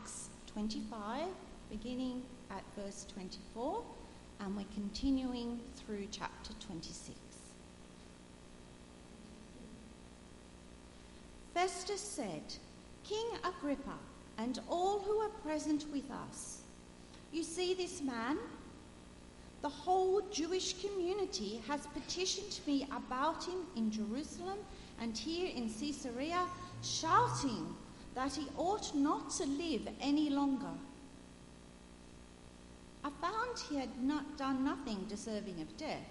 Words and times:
Acts 0.00 0.28
25, 0.52 1.26
beginning 1.70 2.22
at 2.50 2.62
verse 2.76 3.06
24, 3.12 3.82
and 4.40 4.56
we're 4.56 4.64
continuing 4.74 5.60
through 5.74 6.06
chapter 6.10 6.52
26. 6.66 7.18
Festus 11.52 12.00
said, 12.00 12.42
King 13.04 13.26
Agrippa, 13.44 13.98
and 14.38 14.60
all 14.68 15.00
who 15.00 15.18
are 15.18 15.28
present 15.28 15.84
with 15.92 16.10
us, 16.10 16.62
you 17.32 17.42
see 17.42 17.74
this 17.74 18.00
man? 18.00 18.38
The 19.62 19.68
whole 19.68 20.22
Jewish 20.30 20.74
community 20.82 21.62
has 21.68 21.86
petitioned 21.88 22.60
me 22.66 22.86
about 22.94 23.44
him 23.44 23.60
in 23.76 23.90
Jerusalem 23.90 24.58
and 25.00 25.16
here 25.16 25.50
in 25.54 25.68
Caesarea, 25.68 26.44
shouting 26.82 27.74
that 28.14 28.34
he 28.34 28.46
ought 28.56 28.94
not 28.94 29.30
to 29.30 29.44
live 29.46 29.88
any 30.00 30.30
longer. 30.30 30.74
I 33.02 33.10
found 33.20 33.58
he 33.58 33.76
had 33.76 34.02
not 34.02 34.38
done 34.38 34.64
nothing 34.64 35.04
deserving 35.08 35.60
of 35.60 35.76
death, 35.76 36.08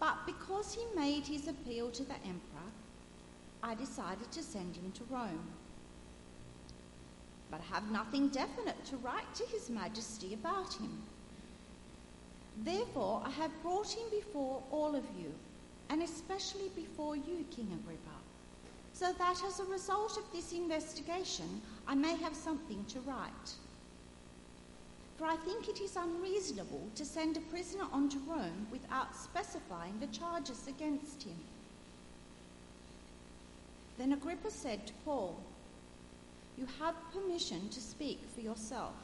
but 0.00 0.26
because 0.26 0.74
he 0.74 0.98
made 0.98 1.24
his 1.24 1.46
appeal 1.46 1.90
to 1.90 2.02
the 2.02 2.14
emperor, 2.24 2.70
I 3.62 3.74
decided 3.74 4.32
to 4.32 4.42
send 4.42 4.74
him 4.76 4.90
to 4.92 5.04
Rome. 5.04 5.46
But 7.50 7.60
I 7.60 7.74
have 7.74 7.92
nothing 7.92 8.28
definite 8.28 8.84
to 8.86 8.96
write 8.96 9.32
to 9.36 9.46
His 9.46 9.70
Majesty 9.70 10.34
about 10.34 10.72
him. 10.72 11.02
Therefore, 12.64 13.22
I 13.24 13.30
have 13.30 13.62
brought 13.62 13.92
him 13.92 14.04
before 14.10 14.62
all 14.70 14.96
of 14.96 15.04
you, 15.18 15.32
and 15.90 16.02
especially 16.02 16.70
before 16.74 17.14
you, 17.14 17.44
King 17.50 17.68
Agrippa, 17.72 18.21
so 18.92 19.12
that 19.12 19.42
as 19.46 19.60
a 19.60 19.64
result 19.64 20.16
of 20.18 20.32
this 20.32 20.52
investigation, 20.52 21.60
I 21.86 21.94
may 21.94 22.16
have 22.16 22.34
something 22.34 22.84
to 22.86 23.00
write. 23.00 23.54
For 25.16 25.26
I 25.26 25.36
think 25.36 25.68
it 25.68 25.80
is 25.80 25.96
unreasonable 25.96 26.88
to 26.94 27.04
send 27.04 27.36
a 27.36 27.40
prisoner 27.40 27.84
on 27.92 28.08
to 28.10 28.18
Rome 28.26 28.66
without 28.70 29.14
specifying 29.16 29.98
the 30.00 30.06
charges 30.08 30.66
against 30.66 31.22
him. 31.22 31.36
Then 33.98 34.12
Agrippa 34.12 34.50
said 34.50 34.86
to 34.86 34.92
Paul, 35.04 35.38
You 36.58 36.66
have 36.80 36.94
permission 37.12 37.68
to 37.68 37.80
speak 37.80 38.20
for 38.34 38.40
yourself. 38.40 38.94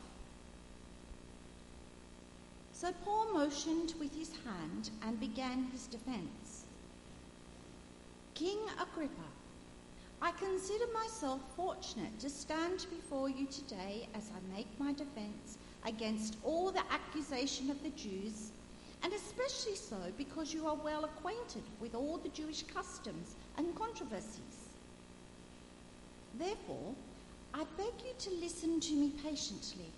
So 2.72 2.92
Paul 3.04 3.32
motioned 3.32 3.94
with 3.98 4.16
his 4.16 4.30
hand 4.44 4.90
and 5.02 5.18
began 5.18 5.64
his 5.72 5.86
defense. 5.86 6.64
King 8.34 8.58
Agrippa, 8.80 9.28
I 10.20 10.32
consider 10.32 10.84
myself 10.92 11.40
fortunate 11.54 12.18
to 12.20 12.28
stand 12.28 12.86
before 12.90 13.30
you 13.30 13.46
today 13.46 14.08
as 14.14 14.30
I 14.34 14.56
make 14.56 14.66
my 14.78 14.92
defense 14.92 15.58
against 15.86 16.36
all 16.42 16.72
the 16.72 16.82
accusation 16.90 17.70
of 17.70 17.80
the 17.84 17.90
Jews, 17.90 18.50
and 19.04 19.12
especially 19.12 19.76
so 19.76 19.96
because 20.16 20.52
you 20.52 20.66
are 20.66 20.74
well 20.74 21.04
acquainted 21.04 21.62
with 21.80 21.94
all 21.94 22.18
the 22.18 22.30
Jewish 22.30 22.64
customs 22.64 23.36
and 23.56 23.72
controversies. 23.76 24.70
Therefore, 26.36 26.94
I 27.54 27.64
beg 27.76 27.92
you 28.04 28.12
to 28.18 28.30
listen 28.40 28.80
to 28.80 28.94
me 28.94 29.12
patiently. 29.22 29.92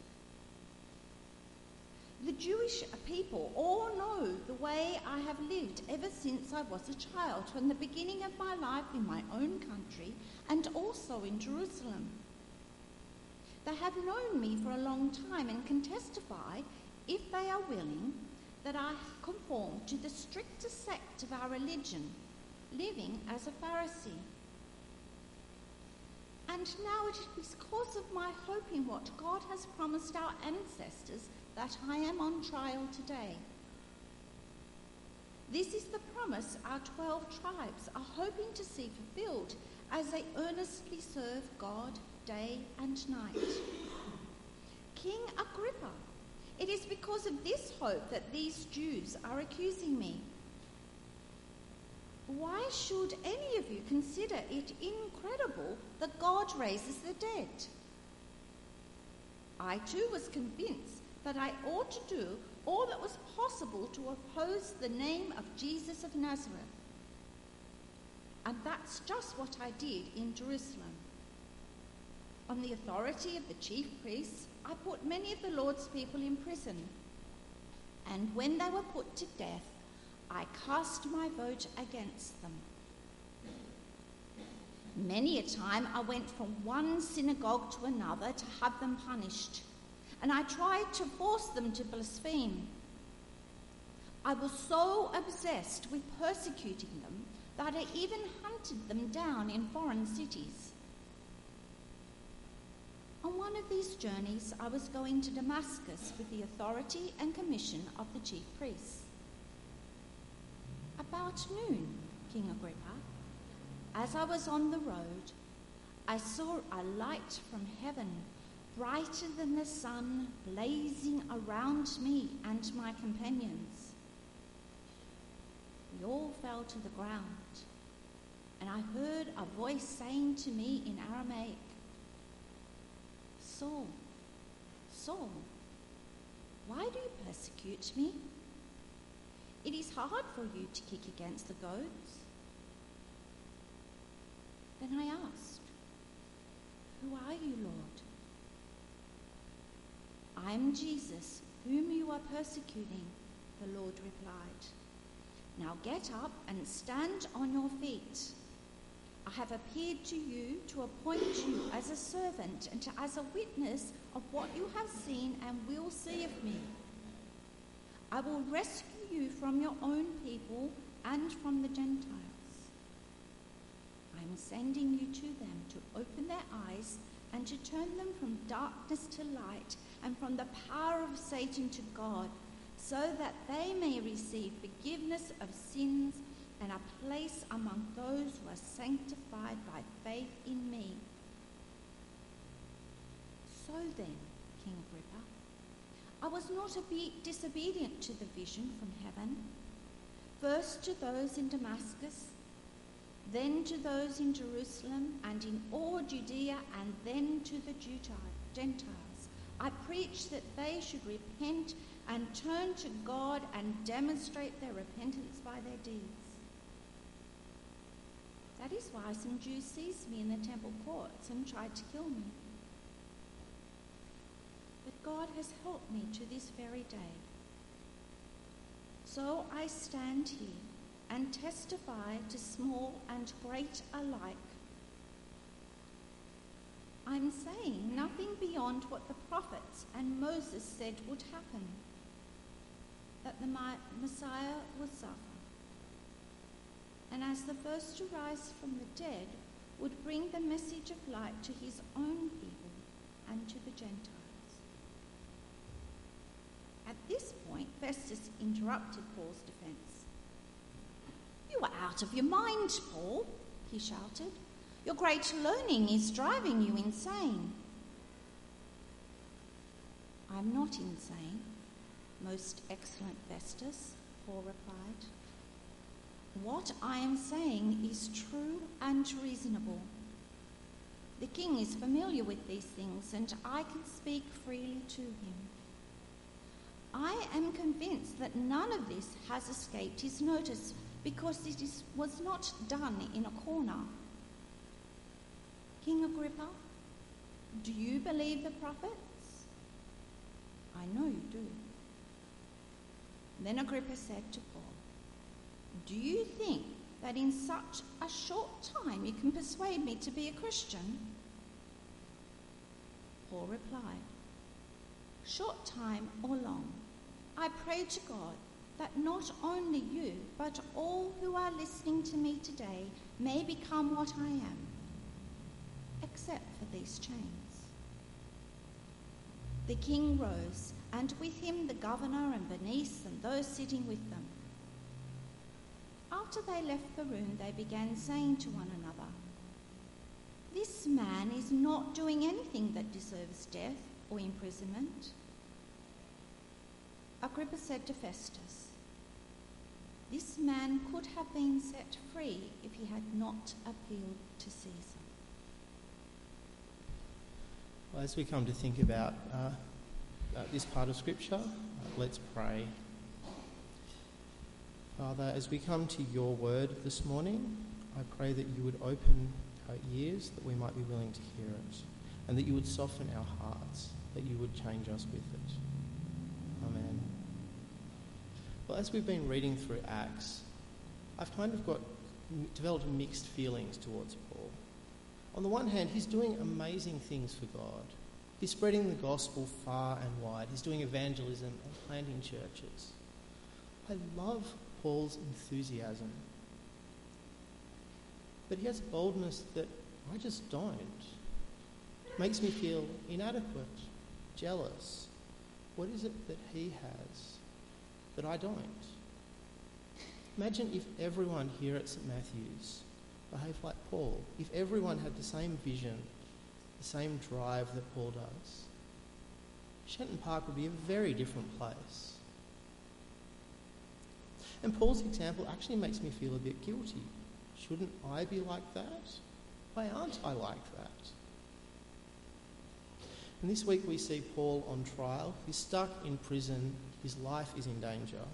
The 2.27 2.33
Jewish 2.33 2.85
people 3.07 3.51
all 3.55 3.97
know 3.97 4.37
the 4.47 4.55
way 4.55 5.01
I 5.07 5.21
have 5.21 5.41
lived 5.41 5.81
ever 5.89 6.09
since 6.11 6.53
I 6.53 6.63
was 6.63 6.87
a 6.91 6.95
child, 6.95 7.49
from 7.49 7.67
the 7.67 7.75
beginning 7.75 8.23
of 8.25 8.39
my 8.39 8.55
life 8.57 8.85
in 8.95 9.07
my 9.07 9.23
own 9.33 9.59
country 9.61 10.13
and 10.51 10.69
also 10.75 11.25
in 11.25 11.39
Jerusalem. 11.39 12.11
They 13.65 13.75
have 13.77 13.97
known 14.05 14.39
me 14.39 14.57
for 14.57 14.71
a 14.71 14.79
long 14.79 15.11
time 15.31 15.49
and 15.49 15.65
can 15.67 15.81
testify, 15.81 16.61
if 17.09 17.33
they 17.33 17.49
are 17.49 17.63
willing, 17.71 18.13
that 18.65 18.77
I 18.77 18.93
conform 19.23 19.81
to 19.87 19.97
the 19.97 20.11
strictest 20.11 20.85
sect 20.85 21.23
of 21.23 21.33
our 21.33 21.49
religion, 21.49 22.11
living 22.71 23.19
as 23.35 23.47
a 23.47 23.65
Pharisee. 23.65 24.21
And 26.51 26.69
now 26.85 27.09
it 27.09 27.19
is 27.41 27.55
because 27.55 27.97
of 27.97 28.13
my 28.13 28.31
hope 28.47 28.67
in 28.75 28.87
what 28.87 29.11
God 29.17 29.41
has 29.51 29.65
promised 29.77 30.17
our 30.17 30.35
ancestors 30.47 31.29
that 31.61 31.77
I 31.91 31.97
am 31.99 32.23
on 32.23 32.43
trial 32.43 32.89
today. 32.91 33.37
This 35.53 35.75
is 35.75 35.85
the 35.85 35.99
promise 36.15 36.57
our 36.65 36.79
12 36.97 37.39
tribes 37.43 37.91
are 37.95 38.07
hoping 38.17 38.51
to 38.55 38.65
see 38.65 38.91
fulfilled 38.97 39.57
as 39.93 40.07
they 40.07 40.25
earnestly 40.39 41.01
serve 41.01 41.43
God 41.59 41.99
day 42.25 42.61
and 42.79 43.07
night. 43.11 43.37
King 44.95 45.21
Agrippa, 45.33 45.91
it 46.59 46.71
is 46.71 46.87
because 46.87 47.27
of 47.27 47.45
this 47.45 47.75
hope 47.79 48.09
that 48.09 48.33
these 48.33 48.65
Jews 48.71 49.19
are 49.23 49.41
accusing 49.41 49.99
me. 49.99 50.23
Why 52.27 52.67
should 52.71 53.13
any 53.23 53.59
of 53.59 53.71
you 53.71 53.83
consider 53.87 54.41
it 54.51 54.73
incredible 54.81 55.77
that 55.99 56.19
God 56.19 56.59
raises 56.59 56.97
the 57.01 57.13
dead? 57.13 57.49
I 59.59 59.77
too 59.79 60.09
was 60.11 60.29
convinced 60.29 61.00
that 61.25 61.37
I 61.37 61.53
ought 61.67 61.91
to 61.91 62.15
do 62.15 62.37
all 62.67 62.87
that 62.87 63.01
was 63.01 63.19
possible 63.37 63.87
to 63.89 64.11
oppose 64.11 64.75
the 64.81 64.89
name 64.89 65.33
of 65.37 65.45
Jesus 65.57 66.05
of 66.05 66.15
Nazareth. 66.15 66.61
And 68.47 68.57
that's 68.65 69.01
just 69.01 69.39
what 69.39 69.57
I 69.63 69.71
did 69.73 70.05
in 70.17 70.35
Jerusalem. 70.35 70.95
On 72.49 72.61
the 72.63 72.73
authority 72.73 73.37
of 73.37 73.47
the 73.49 73.55
chief 73.55 73.87
priests, 74.03 74.47
I 74.65 74.75
put 74.85 75.07
many 75.07 75.33
of 75.33 75.43
the 75.43 75.51
Lord's 75.51 75.89
people 75.89 76.21
in 76.21 76.37
prison. 76.37 76.77
And 78.13 78.35
when 78.35 78.59
they 78.59 78.71
were 78.71 78.83
put 78.83 79.15
to 79.17 79.27
death, 79.39 79.63
I 80.31 80.47
cast 80.67 81.07
my 81.07 81.29
vote 81.37 81.67
against 81.79 82.41
them. 82.43 82.53
Many 84.97 85.39
a 85.39 85.43
time 85.43 85.89
I 85.95 86.01
went 86.01 86.29
from 86.29 86.49
one 86.65 87.01
synagogue 87.01 87.71
to 87.73 87.85
another 87.85 88.33
to 88.33 88.45
have 88.61 88.79
them 88.81 88.97
punished, 89.07 89.63
and 90.23 90.33
I 90.33 90.43
tried 90.43 90.93
to 90.95 91.05
force 91.05 91.47
them 91.49 91.73
to 91.73 91.85
blaspheme. 91.85 92.67
I 94.25 94.35
was 94.35 94.53
so 94.53 95.11
obsessed 95.15 95.89
with 95.91 96.03
persecuting 96.21 97.01
them 97.03 97.25
that 97.57 97.75
I 97.75 97.87
even 97.95 98.21
hunted 98.43 98.89
them 98.89 99.09
down 99.09 99.51
in 99.51 99.69
foreign 99.69 100.07
cities. 100.07 100.73
On 103.23 103.37
one 103.37 103.57
of 103.57 103.69
these 103.69 103.97
journeys, 103.97 104.55
I 104.59 104.69
was 104.69 104.89
going 104.89 105.21
to 105.23 105.31
Damascus 105.31 106.13
with 106.17 106.31
the 106.31 106.43
authority 106.43 107.13
and 107.19 107.35
commission 107.35 107.83
of 107.99 108.07
the 108.15 108.21
chief 108.21 108.45
priests. 108.59 109.03
About 110.99 111.47
noon, 111.51 111.89
King 112.33 112.49
Agrippa, 112.51 112.77
as 113.95 114.15
I 114.15 114.25
was 114.25 114.49
on 114.49 114.71
the 114.71 114.79
road, 114.79 115.33
I 116.09 116.17
saw 116.17 116.59
a 116.73 116.83
light 116.83 117.41
from 117.51 117.67
heaven, 117.83 118.11
brighter 118.81 119.27
than 119.37 119.57
the 119.57 119.67
sun, 119.67 120.27
blazing 120.47 121.23
around 121.31 121.87
me 122.01 122.31
and 122.47 122.75
my 122.75 122.93
companions. 122.93 123.93
We 125.99 126.07
all 126.07 126.33
fell 126.41 126.65
to 126.65 126.79
the 126.79 126.89
ground, 126.89 127.53
and 128.59 128.71
I 128.71 128.81
heard 128.99 129.27
a 129.37 129.45
voice 129.55 129.83
saying 129.83 130.37
to 130.37 130.51
me 130.51 130.83
in 130.87 130.99
Aramaic, 131.13 131.59
Saul, 133.39 133.87
Saul, 134.91 135.29
why 136.67 136.85
do 136.85 137.01
you 137.01 137.11
persecute 137.27 137.93
me? 137.95 138.15
It 139.63 139.75
is 139.75 139.93
hard 139.93 140.25
for 140.35 140.45
you 140.57 140.67
to 140.73 140.83
kick 140.85 141.01
against 141.07 141.49
the 141.49 141.55
goads. 141.55 142.13
Then 144.81 144.99
I 144.99 145.05
asked, 145.05 145.61
Who 147.03 147.15
are 147.15 147.35
you, 147.35 147.59
Lord? 147.63 148.10
I 150.47 150.53
am 150.53 150.75
Jesus, 150.75 151.43
whom 151.65 151.91
you 151.91 152.11
are 152.11 152.21
persecuting, 152.35 153.05
the 153.61 153.79
Lord 153.79 153.95
replied. 154.05 154.65
Now 155.59 155.77
get 155.83 156.11
up 156.23 156.33
and 156.49 156.67
stand 156.67 157.27
on 157.35 157.53
your 157.53 157.69
feet. 157.81 158.21
I 159.27 159.31
have 159.33 159.53
appeared 159.53 160.05
to 160.07 160.17
you 160.17 160.61
to 160.69 160.83
appoint 160.83 161.47
you 161.47 161.61
as 161.75 161.91
a 161.91 161.97
servant 161.97 162.69
and 162.73 162.81
to, 162.83 162.91
as 162.99 163.17
a 163.17 163.23
witness 163.35 163.93
of 164.15 164.23
what 164.33 164.49
you 164.57 164.71
have 164.75 164.89
seen 164.89 165.37
and 165.47 165.59
will 165.69 165.91
see 165.91 166.25
of 166.25 166.45
me. 166.45 166.57
I 168.11 168.21
will 168.21 168.43
rescue 168.51 169.07
you 169.11 169.29
from 169.29 169.61
your 169.61 169.75
own 169.83 170.07
people 170.25 170.71
and 171.05 171.33
from 171.33 171.63
the 171.63 171.69
Gentiles. 171.69 172.11
I 174.19 174.23
am 174.23 174.37
sending 174.37 174.93
you 174.95 175.07
to 175.13 175.27
them 175.39 175.65
to 175.69 176.01
open 176.01 176.27
their 176.27 176.39
eyes 176.69 176.99
and 177.33 177.47
to 177.47 177.57
turn 177.59 177.97
them 177.97 178.09
from 178.19 178.39
darkness 178.49 179.07
to 179.17 179.23
light 179.25 179.77
and 180.05 180.17
from 180.19 180.37
the 180.37 180.47
power 180.69 181.03
of 181.03 181.19
Satan 181.19 181.69
to 181.71 181.83
God, 181.95 182.29
so 182.77 183.01
that 183.19 183.35
they 183.49 183.75
may 183.75 184.01
receive 184.01 184.53
forgiveness 184.61 185.33
of 185.41 185.49
sins 185.55 186.17
and 186.61 186.73
a 186.73 187.05
place 187.05 187.45
among 187.51 187.87
those 187.97 188.39
who 188.39 188.51
are 188.51 188.57
sanctified 188.57 189.57
by 189.67 189.81
faith 190.05 190.31
in 190.47 190.71
me. 190.71 190.97
So 193.67 193.73
then, 193.97 194.17
King 194.65 194.77
Agrippa, 194.89 195.23
I 196.23 196.29
was 196.29 196.51
not 196.51 196.77
obe- 196.77 197.23
disobedient 197.23 198.01
to 198.03 198.13
the 198.13 198.27
vision 198.37 198.71
from 198.79 198.93
heaven. 199.05 199.37
First 200.41 200.83
to 200.85 200.95
those 201.01 201.39
in 201.39 201.49
Damascus, 201.49 202.27
then 203.33 203.65
to 203.65 203.77
those 203.77 204.21
in 204.21 204.35
Jerusalem 204.35 205.15
and 205.25 205.45
in 205.45 205.63
all 205.71 206.01
Judea, 206.01 206.57
and 206.81 206.95
then 207.05 207.41
to 207.45 207.55
the 207.65 207.75
Gentiles. 208.55 209.29
I 209.61 209.71
preached 209.87 210.31
that 210.31 210.43
they 210.57 210.81
should 210.81 211.05
repent 211.07 211.75
and 212.09 212.27
turn 212.35 212.75
to 212.75 212.89
God 213.05 213.43
and 213.55 213.75
demonstrate 213.85 214.59
their 214.61 214.73
repentance 214.73 215.39
by 215.45 215.61
their 215.65 215.79
deeds. 215.85 216.31
That 218.61 218.73
is 218.73 218.89
why 218.93 219.13
some 219.13 219.39
Jews 219.39 219.65
seized 219.65 220.11
me 220.11 220.21
in 220.21 220.29
the 220.29 220.47
temple 220.47 220.73
courts 220.85 221.31
and 221.31 221.47
tried 221.47 221.75
to 221.77 221.83
kill 221.93 222.05
me. 222.05 222.25
But 224.85 225.03
God 225.03 225.29
has 225.37 225.53
helped 225.63 225.91
me 225.93 226.03
to 226.15 226.29
this 226.29 226.51
very 226.59 226.85
day. 226.89 227.15
So 229.05 229.45
I 229.55 229.67
stand 229.67 230.29
here 230.29 230.49
and 231.11 231.33
testify 231.33 232.17
to 232.29 232.39
small 232.39 232.95
and 233.09 233.33
great 233.45 233.83
alike. 233.93 234.37
I'm 237.07 237.33
saying 237.33 237.95
nothing 237.95 238.29
beyond 238.39 238.85
what 238.85 239.09
the 239.09 239.15
prophets 239.29 239.87
and 239.97 240.21
Moses 240.21 240.63
said 240.63 240.95
would 241.09 241.23
happen 241.33 241.67
that 243.25 243.41
the 243.41 243.49
Messiah 244.01 244.55
would 244.79 244.95
suffer, 244.95 245.13
and 247.13 247.23
as 247.23 247.43
the 247.43 247.55
first 247.55 247.99
to 247.99 248.05
rise 248.05 248.55
from 248.61 248.79
the 248.79 249.03
dead, 249.03 249.27
would 249.79 250.05
bring 250.05 250.31
the 250.31 250.41
message 250.41 250.91
of 250.91 251.13
light 251.13 251.43
to 251.43 251.53
his 251.53 251.83
own 251.97 252.31
people 252.31 252.71
and 253.29 253.49
to 253.49 253.57
the 253.65 253.71
Gentiles. 253.73 254.11
At 256.89 256.97
this 257.09 257.35
point, 257.51 257.69
Festus 257.81 258.31
interrupted 258.41 259.03
Paul's 259.17 259.41
defense. 259.41 260.00
Are 261.63 261.71
out 261.83 262.03
of 262.03 262.15
your 262.15 262.25
mind, 262.25 262.81
Paul, 262.93 263.27
he 263.71 263.79
shouted. 263.79 264.33
Your 264.87 264.95
great 264.95 265.35
learning 265.43 265.91
is 265.91 266.11
driving 266.11 266.63
you 266.63 266.75
insane. 266.77 267.53
I'm 270.35 270.55
not 270.55 270.79
insane, 270.79 271.41
most 272.23 272.63
excellent 272.71 273.17
Festus, 273.29 273.93
Paul 274.27 274.43
replied. 274.47 275.05
What 276.43 276.73
I 276.83 276.99
am 276.99 277.17
saying 277.17 277.87
is 277.91 278.09
true 278.09 278.63
and 278.81 279.13
reasonable. 279.23 279.81
The 281.21 281.27
king 281.27 281.59
is 281.59 281.75
familiar 281.75 282.25
with 282.25 282.49
these 282.49 282.65
things, 282.65 283.13
and 283.13 283.35
I 283.45 283.65
can 283.65 283.85
speak 283.85 284.25
freely 284.47 284.81
to 284.89 285.03
him. 285.03 285.35
I 286.95 287.27
am 287.35 287.53
convinced 287.53 288.19
that 288.19 288.35
none 288.35 288.73
of 288.73 288.89
this 288.89 289.09
has 289.29 289.49
escaped 289.51 290.01
his 290.01 290.23
notice 290.23 290.73
because 291.03 291.47
it 291.47 291.63
is, 291.63 291.85
was 291.97 292.21
not 292.21 292.53
done 292.69 293.09
in 293.15 293.27
a 293.27 293.31
corner. 293.31 293.81
King 295.85 296.05
Agrippa, 296.05 296.49
do 297.63 297.73
you 297.73 297.99
believe 298.01 298.45
the 298.45 298.51
prophets? 298.51 299.47
I 300.77 300.85
know 300.95 301.07
you 301.07 301.23
do. 301.31 301.47
Then 303.43 303.59
Agrippa 303.59 303.97
said 303.97 304.23
to 304.33 304.41
Paul, 304.53 304.63
Do 305.87 305.95
you 305.95 306.25
think 306.25 306.63
that 307.03 307.17
in 307.17 307.33
such 307.33 307.83
a 308.03 308.09
short 308.09 308.71
time 308.85 309.05
you 309.05 309.13
can 309.13 309.33
persuade 309.33 309.85
me 309.85 309.95
to 309.97 310.11
be 310.11 310.29
a 310.29 310.33
Christian? 310.33 310.99
Paul 313.31 313.47
replied, 313.51 314.05
Short 315.25 315.65
time 315.65 316.09
or 316.23 316.37
long, 316.37 316.71
I 317.37 317.49
pray 317.65 317.85
to 317.89 318.01
God 318.01 318.35
that 318.81 318.97
not 318.97 319.31
only 319.45 319.81
you, 319.93 320.15
but 320.39 320.59
all 320.75 321.13
who 321.21 321.37
are 321.37 321.53
listening 321.53 322.03
to 322.03 322.17
me 322.17 322.39
today 322.39 322.87
may 323.19 323.45
become 323.45 323.95
what 323.95 324.11
I 324.19 324.29
am, 324.29 324.67
except 326.03 326.49
for 326.59 326.65
these 326.73 326.99
chains. 326.99 327.67
The 329.67 329.75
king 329.75 330.19
rose, 330.19 330.73
and 330.95 331.13
with 331.21 331.39
him 331.41 331.67
the 331.67 331.75
governor 331.75 332.33
and 332.33 332.49
Bernice 332.49 333.03
and 333.05 333.23
those 333.23 333.47
sitting 333.47 333.87
with 333.87 334.09
them. 334.09 334.25
After 336.11 336.41
they 336.47 336.63
left 336.63 336.97
the 336.97 337.05
room, 337.05 337.39
they 337.39 337.53
began 337.53 337.95
saying 337.97 338.39
to 338.39 338.49
one 338.49 338.71
another, 338.83 339.11
This 340.55 340.87
man 340.87 341.33
is 341.37 341.53
not 341.53 341.95
doing 341.95 342.25
anything 342.25 342.73
that 342.73 342.95
deserves 342.95 343.45
death 343.45 343.83
or 344.09 344.19
imprisonment. 344.19 345.11
Agrippa 347.23 347.59
said 347.59 347.85
to 347.87 347.93
Festus, 347.93 348.70
This 350.11 350.39
man 350.39 350.81
could 350.93 351.07
have 351.17 351.33
been 351.33 351.61
set 351.61 351.97
free 352.13 352.41
if 352.65 352.75
he 352.75 352.87
had 352.87 353.03
not 353.15 353.55
appealed 353.65 354.17
to 354.41 354.51
Caesar. 354.51 354.99
Well, 357.93 358.03
as 358.03 358.17
we 358.17 358.25
come 358.25 358.45
to 358.47 358.53
think 358.53 358.81
about 358.81 359.15
uh, 359.33 359.51
uh, 360.37 360.43
this 360.53 360.65
part 360.65 360.89
of 360.89 360.97
Scripture, 360.97 361.35
uh, 361.35 361.89
let's 361.97 362.19
pray. 362.35 362.65
Father, 364.99 365.33
as 365.35 365.49
we 365.49 365.59
come 365.59 365.87
to 365.87 366.03
your 366.13 366.35
word 366.35 366.71
this 366.85 367.05
morning, 367.05 367.57
I 367.97 368.03
pray 368.17 368.33
that 368.33 368.47
you 368.57 368.65
would 368.65 368.81
open 368.83 369.33
our 369.69 369.77
ears 369.95 370.31
that 370.31 370.45
we 370.45 370.55
might 370.55 370.75
be 370.77 370.83
willing 370.83 371.13
to 371.13 371.21
hear 371.37 371.49
it, 371.49 371.77
and 372.27 372.37
that 372.37 372.43
you 372.43 372.55
would 372.55 372.67
soften 372.67 373.09
our 373.17 373.27
hearts, 373.41 373.91
that 374.15 374.25
you 374.25 374.37
would 374.39 374.55
change 374.55 374.89
us 374.89 375.07
with 375.13 375.23
it. 375.23 375.53
Amen. 376.67 376.90
Well, 378.71 378.79
as 378.79 378.93
we've 378.93 379.05
been 379.05 379.27
reading 379.27 379.57
through 379.57 379.81
Acts, 379.89 380.43
I've 381.19 381.37
kind 381.37 381.53
of 381.53 381.67
got 381.67 381.81
developed 382.55 382.87
mixed 382.87 383.27
feelings 383.27 383.77
towards 383.77 384.15
Paul. 384.15 384.49
On 385.35 385.43
the 385.43 385.49
one 385.49 385.67
hand, 385.67 385.91
he's 385.93 386.07
doing 386.07 386.37
amazing 386.41 387.01
things 387.01 387.35
for 387.35 387.47
God. 387.47 387.83
He's 388.39 388.53
spreading 388.53 388.89
the 388.89 388.95
gospel 388.95 389.49
far 389.65 389.99
and 389.99 390.23
wide. 390.23 390.47
He's 390.53 390.63
doing 390.63 390.83
evangelism 390.83 391.49
and 391.49 391.89
planting 391.89 392.21
churches. 392.21 392.93
I 393.91 393.95
love 394.17 394.47
Paul's 394.85 395.17
enthusiasm. 395.17 396.13
But 398.49 398.59
he 398.59 398.67
has 398.69 398.79
boldness 398.79 399.43
that 399.57 399.67
I 400.15 400.17
just 400.17 400.49
don't. 400.49 400.79
It 402.07 402.19
makes 402.21 402.41
me 402.41 402.51
feel 402.51 402.87
inadequate, 403.09 403.67
jealous. 404.37 405.09
What 405.75 405.89
is 405.89 406.05
it 406.05 406.29
that 406.29 406.39
he 406.55 406.73
has 406.83 407.40
that 408.21 408.29
I 408.29 408.37
don't. 408.37 408.57
Imagine 410.37 410.71
if 410.75 410.85
everyone 411.05 411.51
here 411.59 411.77
at 411.77 411.89
St 411.89 412.07
Matthew's 412.07 412.81
behaved 413.33 413.63
like 413.63 413.77
Paul, 413.91 414.21
if 414.39 414.53
everyone 414.53 414.99
had 414.99 415.17
the 415.17 415.23
same 415.23 415.59
vision, 415.65 415.97
the 416.79 416.85
same 416.85 417.19
drive 417.29 417.75
that 417.75 417.95
Paul 417.95 418.11
does. 418.11 418.65
Shenton 419.87 420.19
Park 420.19 420.47
would 420.47 420.57
be 420.57 420.67
a 420.67 420.87
very 420.87 421.15
different 421.15 421.59
place. 421.59 422.15
And 424.63 424.79
Paul's 424.79 425.01
example 425.01 425.49
actually 425.51 425.77
makes 425.77 426.03
me 426.03 426.11
feel 426.11 426.35
a 426.35 426.39
bit 426.39 426.61
guilty. 426.65 427.03
Shouldn't 427.59 427.91
I 428.11 428.25
be 428.27 428.41
like 428.41 428.75
that? 428.75 429.03
Why 429.75 429.89
aren't 429.95 430.19
I 430.25 430.33
like 430.33 430.77
that? 430.77 430.91
And 433.41 433.51
this 433.51 433.65
week 433.65 433.83
we 433.87 433.97
see 433.97 434.23
Paul 434.35 434.67
on 434.69 434.85
trial. 434.97 435.35
He's 435.47 435.57
stuck 435.57 435.89
in 436.05 436.19
prison 436.19 436.75
his 437.03 437.17
life 437.19 437.51
is 437.57 437.67
in 437.67 437.81
danger. 437.81 438.25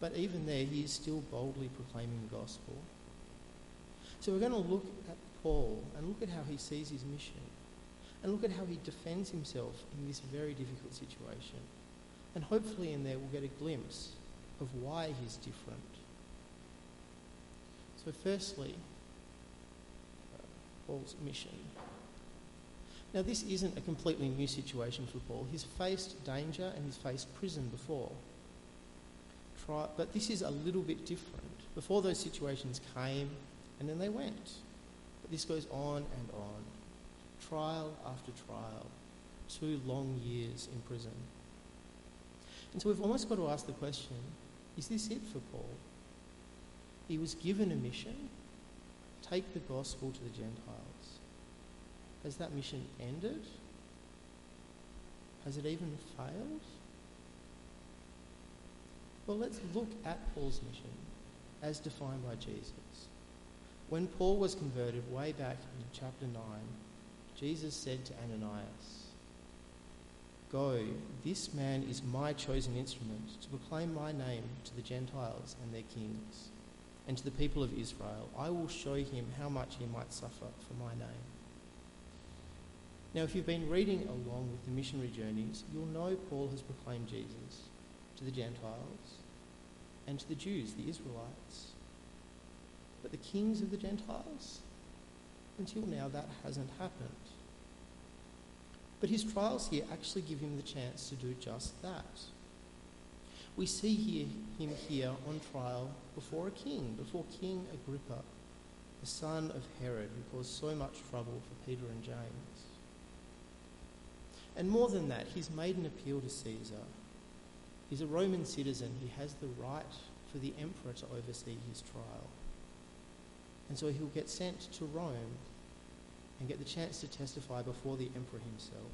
But 0.00 0.14
even 0.14 0.46
there, 0.46 0.64
he 0.64 0.82
is 0.82 0.92
still 0.92 1.22
boldly 1.30 1.68
proclaiming 1.68 2.20
the 2.30 2.36
gospel. 2.36 2.76
So 4.20 4.32
we're 4.32 4.40
going 4.40 4.52
to 4.52 4.58
look 4.58 4.86
at 5.08 5.16
Paul 5.42 5.82
and 5.96 6.08
look 6.08 6.22
at 6.22 6.28
how 6.28 6.42
he 6.48 6.56
sees 6.56 6.90
his 6.90 7.04
mission 7.04 7.40
and 8.22 8.32
look 8.32 8.44
at 8.44 8.50
how 8.50 8.64
he 8.64 8.78
defends 8.84 9.30
himself 9.30 9.74
in 9.96 10.06
this 10.06 10.20
very 10.20 10.54
difficult 10.54 10.94
situation. 10.94 11.60
And 12.34 12.44
hopefully, 12.44 12.92
in 12.92 13.04
there, 13.04 13.18
we'll 13.18 13.28
get 13.28 13.44
a 13.44 13.54
glimpse 13.60 14.10
of 14.60 14.72
why 14.74 15.10
he's 15.22 15.36
different. 15.36 15.80
So, 18.04 18.12
firstly, 18.12 18.74
uh, 20.34 20.42
Paul's 20.86 21.14
mission. 21.24 21.50
Now, 23.14 23.22
this 23.22 23.42
isn't 23.44 23.76
a 23.78 23.80
completely 23.80 24.28
new 24.28 24.46
situation 24.46 25.06
for 25.06 25.18
Paul. 25.20 25.46
He's 25.50 25.64
faced 25.64 26.22
danger 26.24 26.72
and 26.74 26.84
he's 26.84 26.96
faced 26.96 27.34
prison 27.36 27.68
before. 27.68 28.10
Try, 29.64 29.86
but 29.96 30.12
this 30.12 30.28
is 30.30 30.42
a 30.42 30.50
little 30.50 30.82
bit 30.82 31.06
different. 31.06 31.74
Before 31.74 32.02
those 32.02 32.18
situations 32.18 32.80
came 32.94 33.30
and 33.80 33.88
then 33.88 33.98
they 33.98 34.08
went. 34.08 34.50
But 35.22 35.30
this 35.30 35.44
goes 35.44 35.66
on 35.70 35.96
and 35.96 36.28
on. 36.34 36.62
Trial 37.48 37.92
after 38.06 38.32
trial. 38.46 38.86
Two 39.48 39.80
long 39.86 40.20
years 40.22 40.68
in 40.72 40.80
prison. 40.82 41.12
And 42.72 42.82
so 42.82 42.90
we've 42.90 43.00
almost 43.00 43.28
got 43.28 43.36
to 43.36 43.48
ask 43.48 43.66
the 43.66 43.72
question 43.72 44.16
is 44.76 44.86
this 44.86 45.08
it 45.08 45.20
for 45.32 45.40
Paul? 45.50 45.68
He 47.08 47.18
was 47.18 47.34
given 47.34 47.72
a 47.72 47.74
mission 47.74 48.28
take 49.22 49.52
the 49.52 49.60
gospel 49.60 50.10
to 50.10 50.24
the 50.24 50.30
Gentiles. 50.30 50.87
Has 52.24 52.36
that 52.36 52.52
mission 52.54 52.84
ended 53.00 53.42
Has 55.44 55.56
it 55.56 55.66
even 55.66 55.96
failed? 56.16 56.60
Well, 59.26 59.38
let's 59.38 59.60
look 59.74 59.88
at 60.04 60.34
Paul's 60.34 60.60
mission 60.68 60.90
as 61.62 61.78
defined 61.78 62.26
by 62.26 62.34
Jesus. 62.36 63.08
When 63.88 64.06
Paul 64.06 64.36
was 64.36 64.54
converted 64.54 65.10
way 65.12 65.32
back 65.32 65.56
in 65.78 65.84
chapter 65.92 66.26
9, 66.26 66.42
Jesus 67.38 67.74
said 67.74 68.04
to 68.06 68.14
Ananias, 68.24 69.06
Go, 70.50 70.82
this 71.24 71.52
man 71.52 71.84
is 71.88 72.02
my 72.02 72.32
chosen 72.32 72.74
instrument 72.76 73.40
to 73.42 73.48
proclaim 73.48 73.94
my 73.94 74.12
name 74.12 74.44
to 74.64 74.74
the 74.74 74.82
Gentiles 74.82 75.56
and 75.62 75.74
their 75.74 75.82
kings, 75.94 76.48
and 77.06 77.16
to 77.18 77.24
the 77.24 77.30
people 77.30 77.62
of 77.62 77.78
Israel. 77.78 78.28
I 78.38 78.48
will 78.48 78.68
show 78.68 78.94
him 78.94 79.26
how 79.38 79.48
much 79.48 79.76
he 79.78 79.86
might 79.86 80.12
suffer 80.12 80.46
for 80.66 80.74
my 80.82 80.92
name. 80.92 81.37
Now, 83.18 83.24
if 83.24 83.34
you've 83.34 83.46
been 83.46 83.68
reading 83.68 84.06
along 84.08 84.48
with 84.52 84.64
the 84.64 84.70
missionary 84.70 85.08
journeys, 85.08 85.64
you'll 85.74 85.86
know 85.86 86.16
Paul 86.30 86.46
has 86.52 86.62
proclaimed 86.62 87.08
Jesus 87.08 87.62
to 88.16 88.22
the 88.22 88.30
Gentiles 88.30 89.16
and 90.06 90.20
to 90.20 90.28
the 90.28 90.36
Jews, 90.36 90.74
the 90.74 90.88
Israelites. 90.88 91.72
But 93.02 93.10
the 93.10 93.16
kings 93.16 93.60
of 93.60 93.72
the 93.72 93.76
Gentiles, 93.76 94.60
until 95.58 95.82
now, 95.82 96.06
that 96.06 96.26
hasn't 96.44 96.70
happened. 96.78 97.10
But 99.00 99.10
his 99.10 99.24
trials 99.24 99.68
here 99.68 99.82
actually 99.92 100.22
give 100.22 100.38
him 100.38 100.54
the 100.54 100.62
chance 100.62 101.08
to 101.08 101.16
do 101.16 101.34
just 101.40 101.82
that. 101.82 102.20
We 103.56 103.66
see 103.66 103.94
here, 103.96 104.26
him 104.60 104.76
here 104.88 105.10
on 105.26 105.40
trial 105.50 105.90
before 106.14 106.46
a 106.46 106.52
king, 106.52 106.94
before 106.96 107.24
King 107.40 107.66
Agrippa, 107.74 108.22
the 109.00 109.08
son 109.08 109.50
of 109.56 109.64
Herod, 109.82 110.08
who 110.14 110.36
caused 110.36 110.52
so 110.52 110.72
much 110.76 110.92
trouble 111.10 111.42
for 111.48 111.68
Peter 111.68 111.86
and 111.90 112.04
James. 112.04 112.57
And 114.58 114.68
more 114.68 114.88
than 114.88 115.08
that, 115.08 115.26
he's 115.34 115.50
made 115.50 115.76
an 115.78 115.86
appeal 115.86 116.20
to 116.20 116.28
Caesar. 116.28 116.84
He's 117.88 118.02
a 118.02 118.06
Roman 118.06 118.44
citizen. 118.44 118.90
He 119.00 119.10
has 119.18 119.34
the 119.34 119.46
right 119.58 119.84
for 120.30 120.38
the 120.38 120.52
emperor 120.60 120.92
to 120.92 121.06
oversee 121.16 121.56
his 121.70 121.80
trial. 121.80 122.28
And 123.68 123.78
so 123.78 123.86
he'll 123.86 124.08
get 124.08 124.28
sent 124.28 124.70
to 124.72 124.84
Rome 124.86 125.36
and 126.40 126.48
get 126.48 126.58
the 126.58 126.64
chance 126.64 127.00
to 127.00 127.06
testify 127.06 127.62
before 127.62 127.96
the 127.96 128.10
emperor 128.16 128.40
himself. 128.50 128.92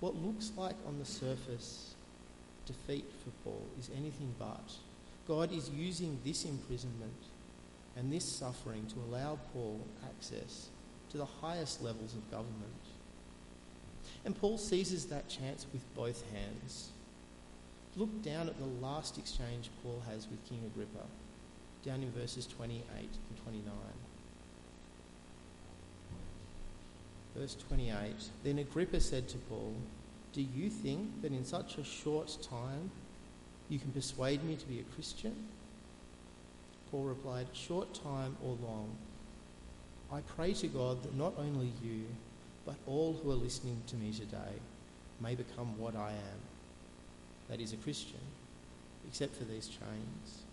What 0.00 0.16
looks 0.16 0.52
like 0.56 0.76
on 0.86 0.98
the 0.98 1.04
surface 1.04 1.94
defeat 2.66 3.04
for 3.24 3.30
Paul 3.42 3.66
is 3.78 3.90
anything 3.96 4.34
but. 4.38 4.72
God 5.26 5.52
is 5.52 5.70
using 5.70 6.18
this 6.24 6.44
imprisonment 6.44 7.12
and 7.96 8.12
this 8.12 8.24
suffering 8.24 8.86
to 8.86 8.96
allow 9.08 9.38
Paul 9.52 9.80
access 10.08 10.68
to 11.10 11.18
the 11.18 11.24
highest 11.24 11.82
levels 11.82 12.14
of 12.14 12.30
government. 12.30 12.93
And 14.24 14.36
Paul 14.36 14.56
seizes 14.58 15.06
that 15.06 15.28
chance 15.28 15.66
with 15.72 15.82
both 15.94 16.24
hands. 16.32 16.90
Look 17.96 18.22
down 18.22 18.48
at 18.48 18.58
the 18.58 18.84
last 18.84 19.18
exchange 19.18 19.70
Paul 19.82 20.02
has 20.08 20.26
with 20.28 20.44
King 20.48 20.62
Agrippa, 20.66 21.04
down 21.84 22.02
in 22.02 22.10
verses 22.10 22.46
28 22.46 22.82
and 22.98 23.42
29. 23.44 23.72
Verse 27.36 27.56
28 27.68 28.14
Then 28.42 28.58
Agrippa 28.58 29.00
said 29.00 29.28
to 29.28 29.38
Paul, 29.38 29.74
Do 30.32 30.40
you 30.40 30.70
think 30.70 31.22
that 31.22 31.32
in 31.32 31.44
such 31.44 31.78
a 31.78 31.84
short 31.84 32.36
time 32.42 32.90
you 33.68 33.78
can 33.78 33.92
persuade 33.92 34.42
me 34.42 34.56
to 34.56 34.66
be 34.66 34.80
a 34.80 34.94
Christian? 34.94 35.34
Paul 36.90 37.04
replied, 37.04 37.48
Short 37.52 37.92
time 37.94 38.36
or 38.42 38.56
long, 38.62 38.96
I 40.12 40.20
pray 40.20 40.52
to 40.54 40.68
God 40.68 41.02
that 41.02 41.16
not 41.16 41.34
only 41.38 41.72
you, 41.82 42.04
but 42.64 42.76
all 42.86 43.18
who 43.22 43.30
are 43.30 43.36
listening 43.36 43.82
to 43.86 43.96
me 43.96 44.12
today 44.12 44.60
may 45.20 45.34
become 45.34 45.78
what 45.78 45.94
I 45.96 46.10
am. 46.10 46.40
That 47.48 47.60
is, 47.60 47.72
a 47.72 47.76
Christian, 47.76 48.20
except 49.06 49.36
for 49.36 49.44
these 49.44 49.68
chains. 49.68 50.44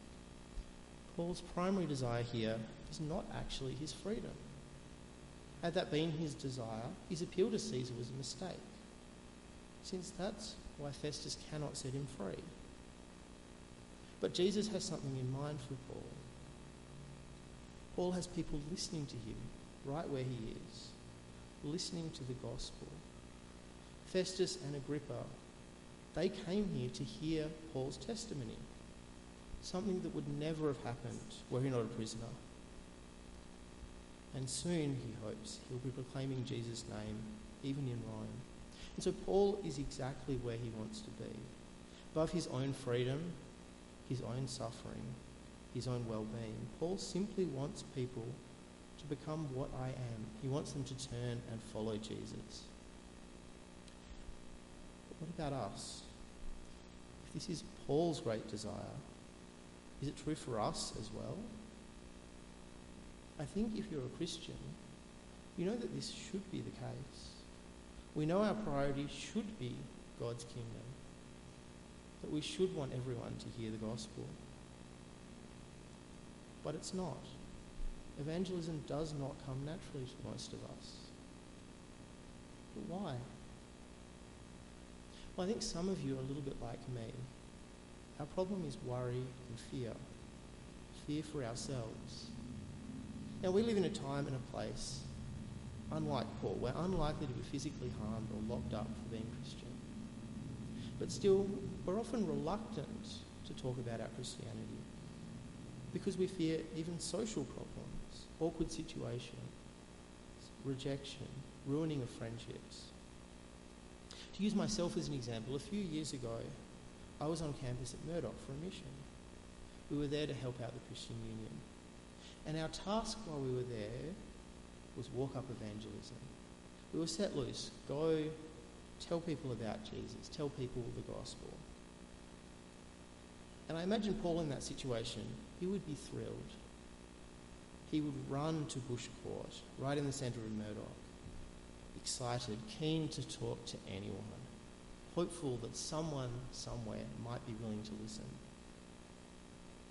Paul's 1.16 1.42
primary 1.54 1.86
desire 1.86 2.24
here 2.24 2.56
is 2.92 3.00
not 3.00 3.26
actually 3.38 3.74
his 3.74 3.94
freedom. 3.94 4.32
Had 5.62 5.74
that 5.76 5.92
been 5.92 6.12
his 6.12 6.34
desire, 6.34 6.90
his 7.10 7.22
appeal 7.22 7.52
to 7.52 7.60
Caesar 7.60 7.94
was 7.98 8.10
a 8.10 8.18
mistake, 8.18 8.60
since 9.84 10.12
that's 10.18 10.56
why 10.78 10.92
Festus 10.92 11.38
cannot 11.50 11.78
set 11.78 11.94
him 11.94 12.08
free. 12.18 12.44
But 14.20 14.34
Jesus 14.34 14.68
has 14.70 14.84
something 14.84 15.18
in 15.20 15.32
mind 15.32 15.60
for 15.62 15.76
Paul. 15.92 16.04
Paul 17.96 18.12
has 18.14 18.28
people 18.28 18.60
listening 18.72 19.06
to 19.08 19.16
him 19.16 19.36
right 19.86 20.08
where 20.10 20.24
he 20.24 20.52
is, 20.52 20.88
listening 21.64 22.10
to 22.12 22.24
the 22.24 22.34
gospel. 22.34 22.88
Festus 24.08 24.58
and 24.66 24.76
Agrippa, 24.76 25.24
they 26.14 26.30
came 26.30 26.70
here 26.76 26.90
to 26.90 27.04
hear 27.04 27.46
Paul's 27.74 27.98
testimony, 27.98 28.58
something 29.62 30.02
that 30.02 30.14
would 30.14 30.28
never 30.40 30.68
have 30.68 30.84
happened 30.84 31.20
were 31.50 31.62
he 31.62 31.70
not 31.70 31.82
a 31.82 31.86
prisoner. 31.86 32.24
And 34.36 34.50
soon, 34.50 34.98
he 35.06 35.26
hopes, 35.26 35.60
he'll 35.70 35.80
be 35.80 35.90
proclaiming 35.90 36.44
Jesus' 36.46 36.86
name, 36.90 37.18
even 37.64 37.84
in 37.88 38.02
Rome. 38.08 38.28
And 38.96 39.04
so 39.04 39.12
Paul 39.26 39.60
is 39.66 39.78
exactly 39.78 40.36
where 40.36 40.58
he 40.58 40.72
wants 40.78 41.02
to 41.02 41.10
be. 41.12 41.30
Above 42.14 42.32
his 42.32 42.48
own 42.48 42.74
freedom, 42.74 43.22
his 44.10 44.22
own 44.22 44.48
suffering, 44.48 45.16
his 45.74 45.88
own 45.88 46.06
well 46.08 46.26
being, 46.26 46.56
Paul 46.80 46.98
simply 46.98 47.46
wants 47.46 47.84
people 47.96 48.26
to 49.02 49.08
become 49.08 49.48
what 49.54 49.70
I 49.82 49.88
am. 49.88 50.26
He 50.42 50.48
wants 50.48 50.72
them 50.72 50.84
to 50.84 50.94
turn 51.10 51.42
and 51.52 51.62
follow 51.74 51.98
Jesus. 51.98 52.64
But 55.10 55.20
what 55.20 55.30
about 55.38 55.54
us? 55.72 56.04
If 57.28 57.34
this 57.34 57.50
is 57.50 57.64
Paul's 57.88 58.20
great 58.20 58.48
desire, 58.48 58.74
is 60.02 60.08
it 60.08 60.16
true 60.24 60.36
for 60.36 60.60
us 60.60 60.94
as 61.00 61.10
well? 61.14 61.38
I 63.40 63.46
think 63.46 63.78
if 63.78 63.86
you're 63.92 64.06
a 64.06 64.18
Christian, 64.18 64.58
you 65.58 65.66
know 65.66 65.76
that 65.76 65.96
this 65.96 66.12
should 66.12 66.50
be 66.52 66.62
the 66.62 66.72
case. 66.72 67.30
We 68.14 68.26
know 68.26 68.42
our 68.42 68.54
priority 68.54 69.08
should 69.12 69.60
be 69.60 69.76
God's 70.20 70.44
kingdom, 70.44 70.86
that 72.22 72.32
we 72.32 72.42
should 72.42 72.76
want 72.76 72.92
everyone 72.96 73.36
to 73.40 73.62
hear 73.62 73.72
the 73.72 73.78
gospel. 73.78 74.26
But 76.64 76.76
it's 76.76 76.94
not. 76.94 77.18
Evangelism 78.20 78.84
does 78.88 79.14
not 79.14 79.36
come 79.46 79.66
naturally 79.66 80.06
to 80.06 80.30
most 80.30 80.54
of 80.54 80.60
us. 80.78 80.96
But 82.76 82.96
why? 82.96 83.16
Well, 85.36 85.48
I 85.48 85.50
think 85.50 85.62
some 85.62 85.90
of 85.90 86.02
you 86.02 86.16
are 86.16 86.20
a 86.20 86.28
little 86.28 86.44
bit 86.44 86.62
like 86.62 86.88
me. 86.90 87.14
Our 88.20 88.26
problem 88.28 88.66
is 88.68 88.78
worry 88.86 89.16
and 89.16 89.60
fear. 89.72 89.94
Fear 91.08 91.24
for 91.24 91.44
ourselves 91.44 92.28
now, 93.42 93.50
we 93.50 93.64
live 93.64 93.78
in 93.78 93.86
a 93.86 93.90
time 93.90 94.28
and 94.28 94.36
a 94.36 94.56
place, 94.56 95.00
unlike 95.92 96.28
Paul, 96.42 96.58
where 96.60 96.74
we're 96.74 96.84
unlikely 96.86 97.26
to 97.26 97.34
be 97.34 97.42
physically 97.42 97.92
harmed 98.00 98.28
or 98.32 98.56
locked 98.56 98.74
up 98.76 98.86
for 98.86 99.10
being 99.10 99.26
Christian. 99.42 99.68
But 101.00 101.12
still, 101.12 101.48
we're 101.84 102.00
often 102.00 102.28
reluctant 102.28 103.08
to 103.48 103.54
talk 103.54 103.80
about 103.80 104.00
our 104.00 104.10
Christianity 104.10 104.78
because 105.92 106.18
we 106.18 106.28
fear 106.28 106.60
even 106.78 107.00
social 107.00 107.44
problems, 107.46 108.01
awkward 108.40 108.72
situations, 108.72 109.32
rejection, 110.64 111.28
ruining 111.66 112.02
of 112.02 112.10
friendships. 112.10 112.84
To 114.36 114.44
use 114.44 114.56
myself 114.56 114.98
as 114.98 115.08
an 115.08 115.14
example, 115.14 115.56
a 115.56 115.60
few 115.60 115.82
years 115.82 116.14
ago, 116.14 116.38
I 117.20 117.26
was 117.26 117.42
on 117.42 117.54
campus 117.54 117.94
at 117.94 118.14
Murdoch 118.14 118.36
for 118.46 118.54
a 118.54 118.66
mission. 118.66 118.88
We 119.90 119.98
were 119.98 120.08
there 120.08 120.26
to 120.26 120.34
help 120.34 120.62
out 120.62 120.74
the 120.74 120.88
Christian 120.88 121.16
Union. 121.28 121.52
And 122.48 122.58
our 122.58 122.70
task 122.70 123.18
while 123.26 123.40
we 123.40 123.52
were 123.52 123.68
there 123.70 124.14
was 124.98 125.10
walk 125.10 125.36
up 125.36 125.46
evangelism. 125.50 126.18
We 126.94 127.00
were 127.00 127.08
set 127.08 127.36
loose. 127.36 127.72
Go 127.88 128.24
tell 129.00 129.20
people 129.20 129.52
about 129.52 129.84
Jesus, 129.84 130.30
tell 130.36 130.50
people 130.50 130.84
the 130.96 131.14
gospel. 131.14 131.50
And 133.70 133.78
I 133.78 133.84
imagine 133.84 134.14
Paul 134.16 134.42
in 134.42 134.50
that 134.50 134.64
situation, 134.64 135.24
he 135.60 135.66
would 135.66 135.86
be 135.88 135.96
thrilled. 135.96 136.54
He 137.92 138.00
would 138.00 138.14
run 138.30 138.66
to 138.70 138.80
Bush 138.80 139.08
Court, 139.24 139.54
right 139.78 139.98
in 139.98 140.06
the 140.06 140.14
centre 140.14 140.40
of 140.40 140.52
Murdoch, 140.52 140.96
excited, 142.02 142.58
keen 142.80 143.10
to 143.10 143.28
talk 143.28 143.64
to 143.66 143.78
anyone, 143.88 144.16
hopeful 145.14 145.58
that 145.58 145.76
someone 145.76 146.30
somewhere 146.52 147.06
might 147.24 147.46
be 147.46 147.54
willing 147.62 147.84
to 147.84 147.92
listen. 148.02 148.24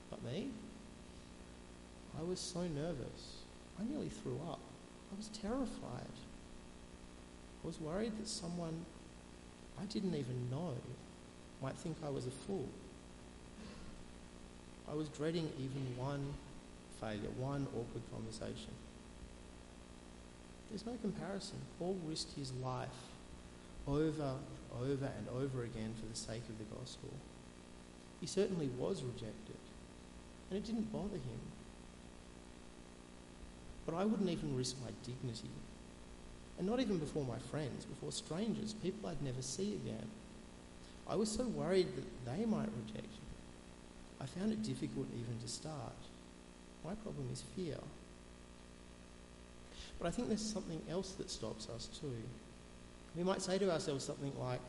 But 0.08 0.24
me? 0.24 0.48
I 2.18 2.22
was 2.22 2.40
so 2.40 2.62
nervous. 2.62 3.42
I 3.78 3.84
nearly 3.84 4.08
threw 4.08 4.40
up. 4.50 4.60
I 5.12 5.16
was 5.16 5.28
terrified. 5.28 6.16
I 7.62 7.66
was 7.66 7.80
worried 7.80 8.12
that 8.18 8.28
someone 8.28 8.84
I 9.80 9.84
didn't 9.84 10.14
even 10.14 10.50
know 10.50 10.74
might 11.62 11.76
think 11.76 11.96
I 12.04 12.08
was 12.08 12.26
a 12.26 12.30
fool. 12.30 12.68
I 14.90 14.94
was 14.94 15.08
dreading 15.08 15.48
even 15.58 15.86
one 15.96 16.34
failure, 17.00 17.30
one 17.38 17.66
awkward 17.76 18.02
conversation. 18.12 18.72
There's 20.68 20.86
no 20.86 20.96
comparison. 21.02 21.56
Paul 21.78 21.96
risked 22.06 22.36
his 22.36 22.52
life 22.62 22.88
over 23.86 24.34
and 24.78 24.80
over 24.80 25.06
and 25.06 25.28
over 25.42 25.64
again 25.64 25.94
for 25.98 26.06
the 26.06 26.16
sake 26.16 26.42
of 26.48 26.58
the 26.58 26.76
gospel. 26.76 27.10
He 28.20 28.26
certainly 28.26 28.68
was 28.78 29.02
rejected, 29.02 29.58
and 30.48 30.58
it 30.58 30.64
didn't 30.64 30.92
bother 30.92 31.16
him. 31.16 31.40
But 33.86 33.94
I 33.94 34.04
wouldn't 34.04 34.28
even 34.28 34.56
risk 34.56 34.76
my 34.84 34.90
dignity, 35.04 35.50
and 36.58 36.68
not 36.68 36.80
even 36.80 36.98
before 36.98 37.24
my 37.24 37.38
friends, 37.50 37.84
before 37.86 38.12
strangers, 38.12 38.74
people 38.74 39.08
I'd 39.08 39.22
never 39.22 39.42
see 39.42 39.74
again. 39.74 40.06
I 41.08 41.16
was 41.16 41.30
so 41.30 41.44
worried 41.44 41.88
that 41.96 42.26
they 42.26 42.44
might 42.44 42.68
reject 42.86 43.08
me. 43.08 43.30
I 44.20 44.26
found 44.26 44.52
it 44.52 44.62
difficult 44.62 45.06
even 45.18 45.40
to 45.40 45.48
start. 45.48 45.96
My 46.84 46.94
problem 46.94 47.28
is 47.32 47.42
fear. 47.54 47.76
But 49.98 50.08
I 50.08 50.10
think 50.10 50.28
there's 50.28 50.40
something 50.40 50.80
else 50.90 51.12
that 51.12 51.30
stops 51.30 51.68
us 51.68 51.88
too. 52.00 52.16
We 53.16 53.22
might 53.22 53.42
say 53.42 53.58
to 53.58 53.70
ourselves 53.70 54.04
something 54.04 54.32
like, 54.38 54.60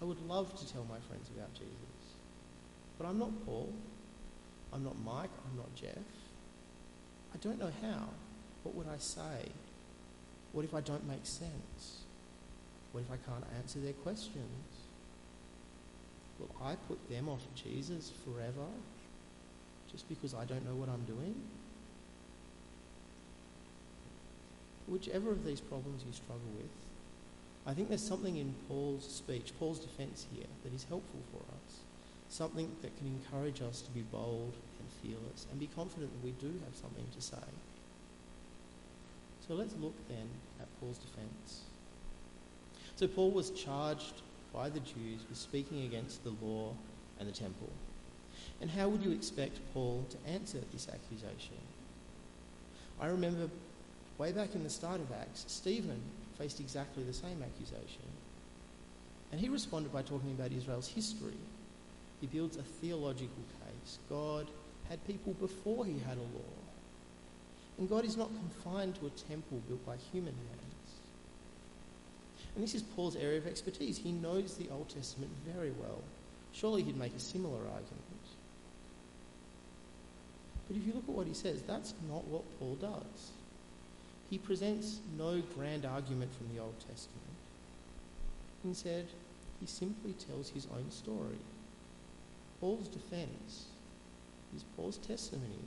I 0.00 0.04
would 0.04 0.20
love 0.26 0.58
to 0.58 0.72
tell 0.72 0.86
my 0.88 0.98
friends 1.08 1.28
about 1.36 1.52
Jesus, 1.54 2.16
but 2.96 3.06
I'm 3.06 3.18
not 3.18 3.30
Paul, 3.44 3.72
I'm 4.72 4.84
not 4.84 4.96
Mike, 5.04 5.30
I'm 5.50 5.56
not 5.56 5.74
Jeff. 5.74 5.98
I 7.34 7.36
don't 7.38 7.58
know 7.58 7.72
how. 7.82 8.08
What 8.62 8.74
would 8.74 8.86
I 8.88 8.98
say? 8.98 9.50
What 10.52 10.64
if 10.64 10.74
I 10.74 10.80
don't 10.80 11.06
make 11.06 11.24
sense? 11.24 12.04
What 12.92 13.02
if 13.02 13.10
I 13.10 13.16
can't 13.16 13.44
answer 13.58 13.80
their 13.80 13.92
questions? 13.92 14.44
Will 16.38 16.50
I 16.62 16.76
put 16.86 17.10
them 17.10 17.28
off 17.28 17.42
Jesus 17.54 18.12
forever 18.24 18.66
just 19.90 20.08
because 20.08 20.34
I 20.34 20.44
don't 20.44 20.64
know 20.64 20.74
what 20.74 20.88
I'm 20.88 21.04
doing? 21.04 21.34
Whichever 24.86 25.30
of 25.30 25.44
these 25.44 25.60
problems 25.60 26.02
you 26.06 26.12
struggle 26.12 26.50
with, 26.56 26.70
I 27.66 27.74
think 27.74 27.88
there's 27.88 28.02
something 28.02 28.36
in 28.36 28.54
Paul's 28.66 29.06
speech, 29.06 29.52
Paul's 29.58 29.78
defense 29.78 30.26
here, 30.34 30.46
that 30.64 30.72
is 30.72 30.84
helpful 30.84 31.20
for 31.30 31.42
us. 31.54 31.80
Something 32.30 32.70
that 32.82 32.96
can 32.96 33.06
encourage 33.06 33.60
us 33.60 33.82
to 33.82 33.90
be 33.90 34.02
bold 34.02 34.54
and 34.78 34.88
fearless 35.02 35.46
and 35.50 35.60
be 35.60 35.68
confident 35.74 36.10
that 36.12 36.24
we 36.24 36.32
do 36.32 36.52
have 36.64 36.74
something 36.74 37.04
to 37.14 37.20
say. 37.20 37.36
So 39.46 39.54
let's 39.54 39.74
look 39.80 39.94
then 40.08 40.28
at 40.60 40.66
Paul's 40.80 40.98
defense. 40.98 41.62
So 42.96 43.06
Paul 43.06 43.30
was 43.30 43.50
charged 43.50 44.22
by 44.52 44.68
the 44.68 44.80
Jews 44.80 45.20
with 45.28 45.38
speaking 45.38 45.84
against 45.84 46.24
the 46.24 46.34
law 46.42 46.74
and 47.18 47.28
the 47.28 47.32
temple. 47.32 47.70
And 48.60 48.70
how 48.70 48.88
would 48.88 49.02
you 49.02 49.12
expect 49.12 49.58
Paul 49.72 50.04
to 50.10 50.30
answer 50.32 50.58
this 50.72 50.88
accusation? 50.88 51.56
I 53.00 53.06
remember 53.06 53.48
way 54.18 54.32
back 54.32 54.54
in 54.54 54.64
the 54.64 54.70
start 54.70 55.00
of 55.00 55.12
Acts, 55.12 55.44
Stephen 55.46 56.00
faced 56.38 56.60
exactly 56.60 57.04
the 57.04 57.12
same 57.12 57.42
accusation. 57.42 58.02
And 59.30 59.40
he 59.40 59.48
responded 59.48 59.92
by 59.92 60.02
talking 60.02 60.32
about 60.32 60.52
Israel's 60.52 60.88
history. 60.88 61.38
He 62.20 62.26
builds 62.26 62.56
a 62.56 62.62
theological 62.62 63.44
case. 63.60 63.98
God 64.08 64.48
had 64.88 65.06
people 65.06 65.34
before 65.34 65.84
he 65.84 65.98
had 66.08 66.16
a 66.16 66.20
law. 66.20 66.54
And 67.78 67.88
God 67.88 68.04
is 68.04 68.16
not 68.16 68.28
confined 68.28 68.96
to 68.96 69.06
a 69.06 69.10
temple 69.10 69.62
built 69.68 69.84
by 69.86 69.96
human 70.12 70.34
hands. 70.34 70.68
And 72.54 72.64
this 72.64 72.74
is 72.74 72.82
Paul's 72.82 73.14
area 73.14 73.38
of 73.38 73.46
expertise. 73.46 73.98
He 73.98 74.10
knows 74.10 74.54
the 74.54 74.68
Old 74.70 74.88
Testament 74.88 75.30
very 75.46 75.70
well. 75.70 76.02
Surely 76.52 76.82
he'd 76.82 76.96
make 76.96 77.14
a 77.14 77.20
similar 77.20 77.58
argument. 77.58 78.07
But 80.68 80.76
if 80.76 80.86
you 80.86 80.92
look 80.92 81.08
at 81.08 81.14
what 81.14 81.26
he 81.26 81.34
says, 81.34 81.62
that's 81.62 81.94
not 82.08 82.26
what 82.26 82.42
Paul 82.58 82.76
does. 82.76 83.32
He 84.30 84.36
presents 84.36 85.00
no 85.16 85.42
grand 85.56 85.86
argument 85.86 86.30
from 86.36 86.54
the 86.54 86.60
Old 86.60 86.78
Testament. 86.78 87.22
Instead, 88.64 89.06
he 89.60 89.66
simply 89.66 90.12
tells 90.12 90.50
his 90.50 90.66
own 90.76 90.90
story. 90.90 91.38
Paul's 92.60 92.88
defense 92.88 93.66
is 94.54 94.64
Paul's 94.76 94.98
testimony. 94.98 95.64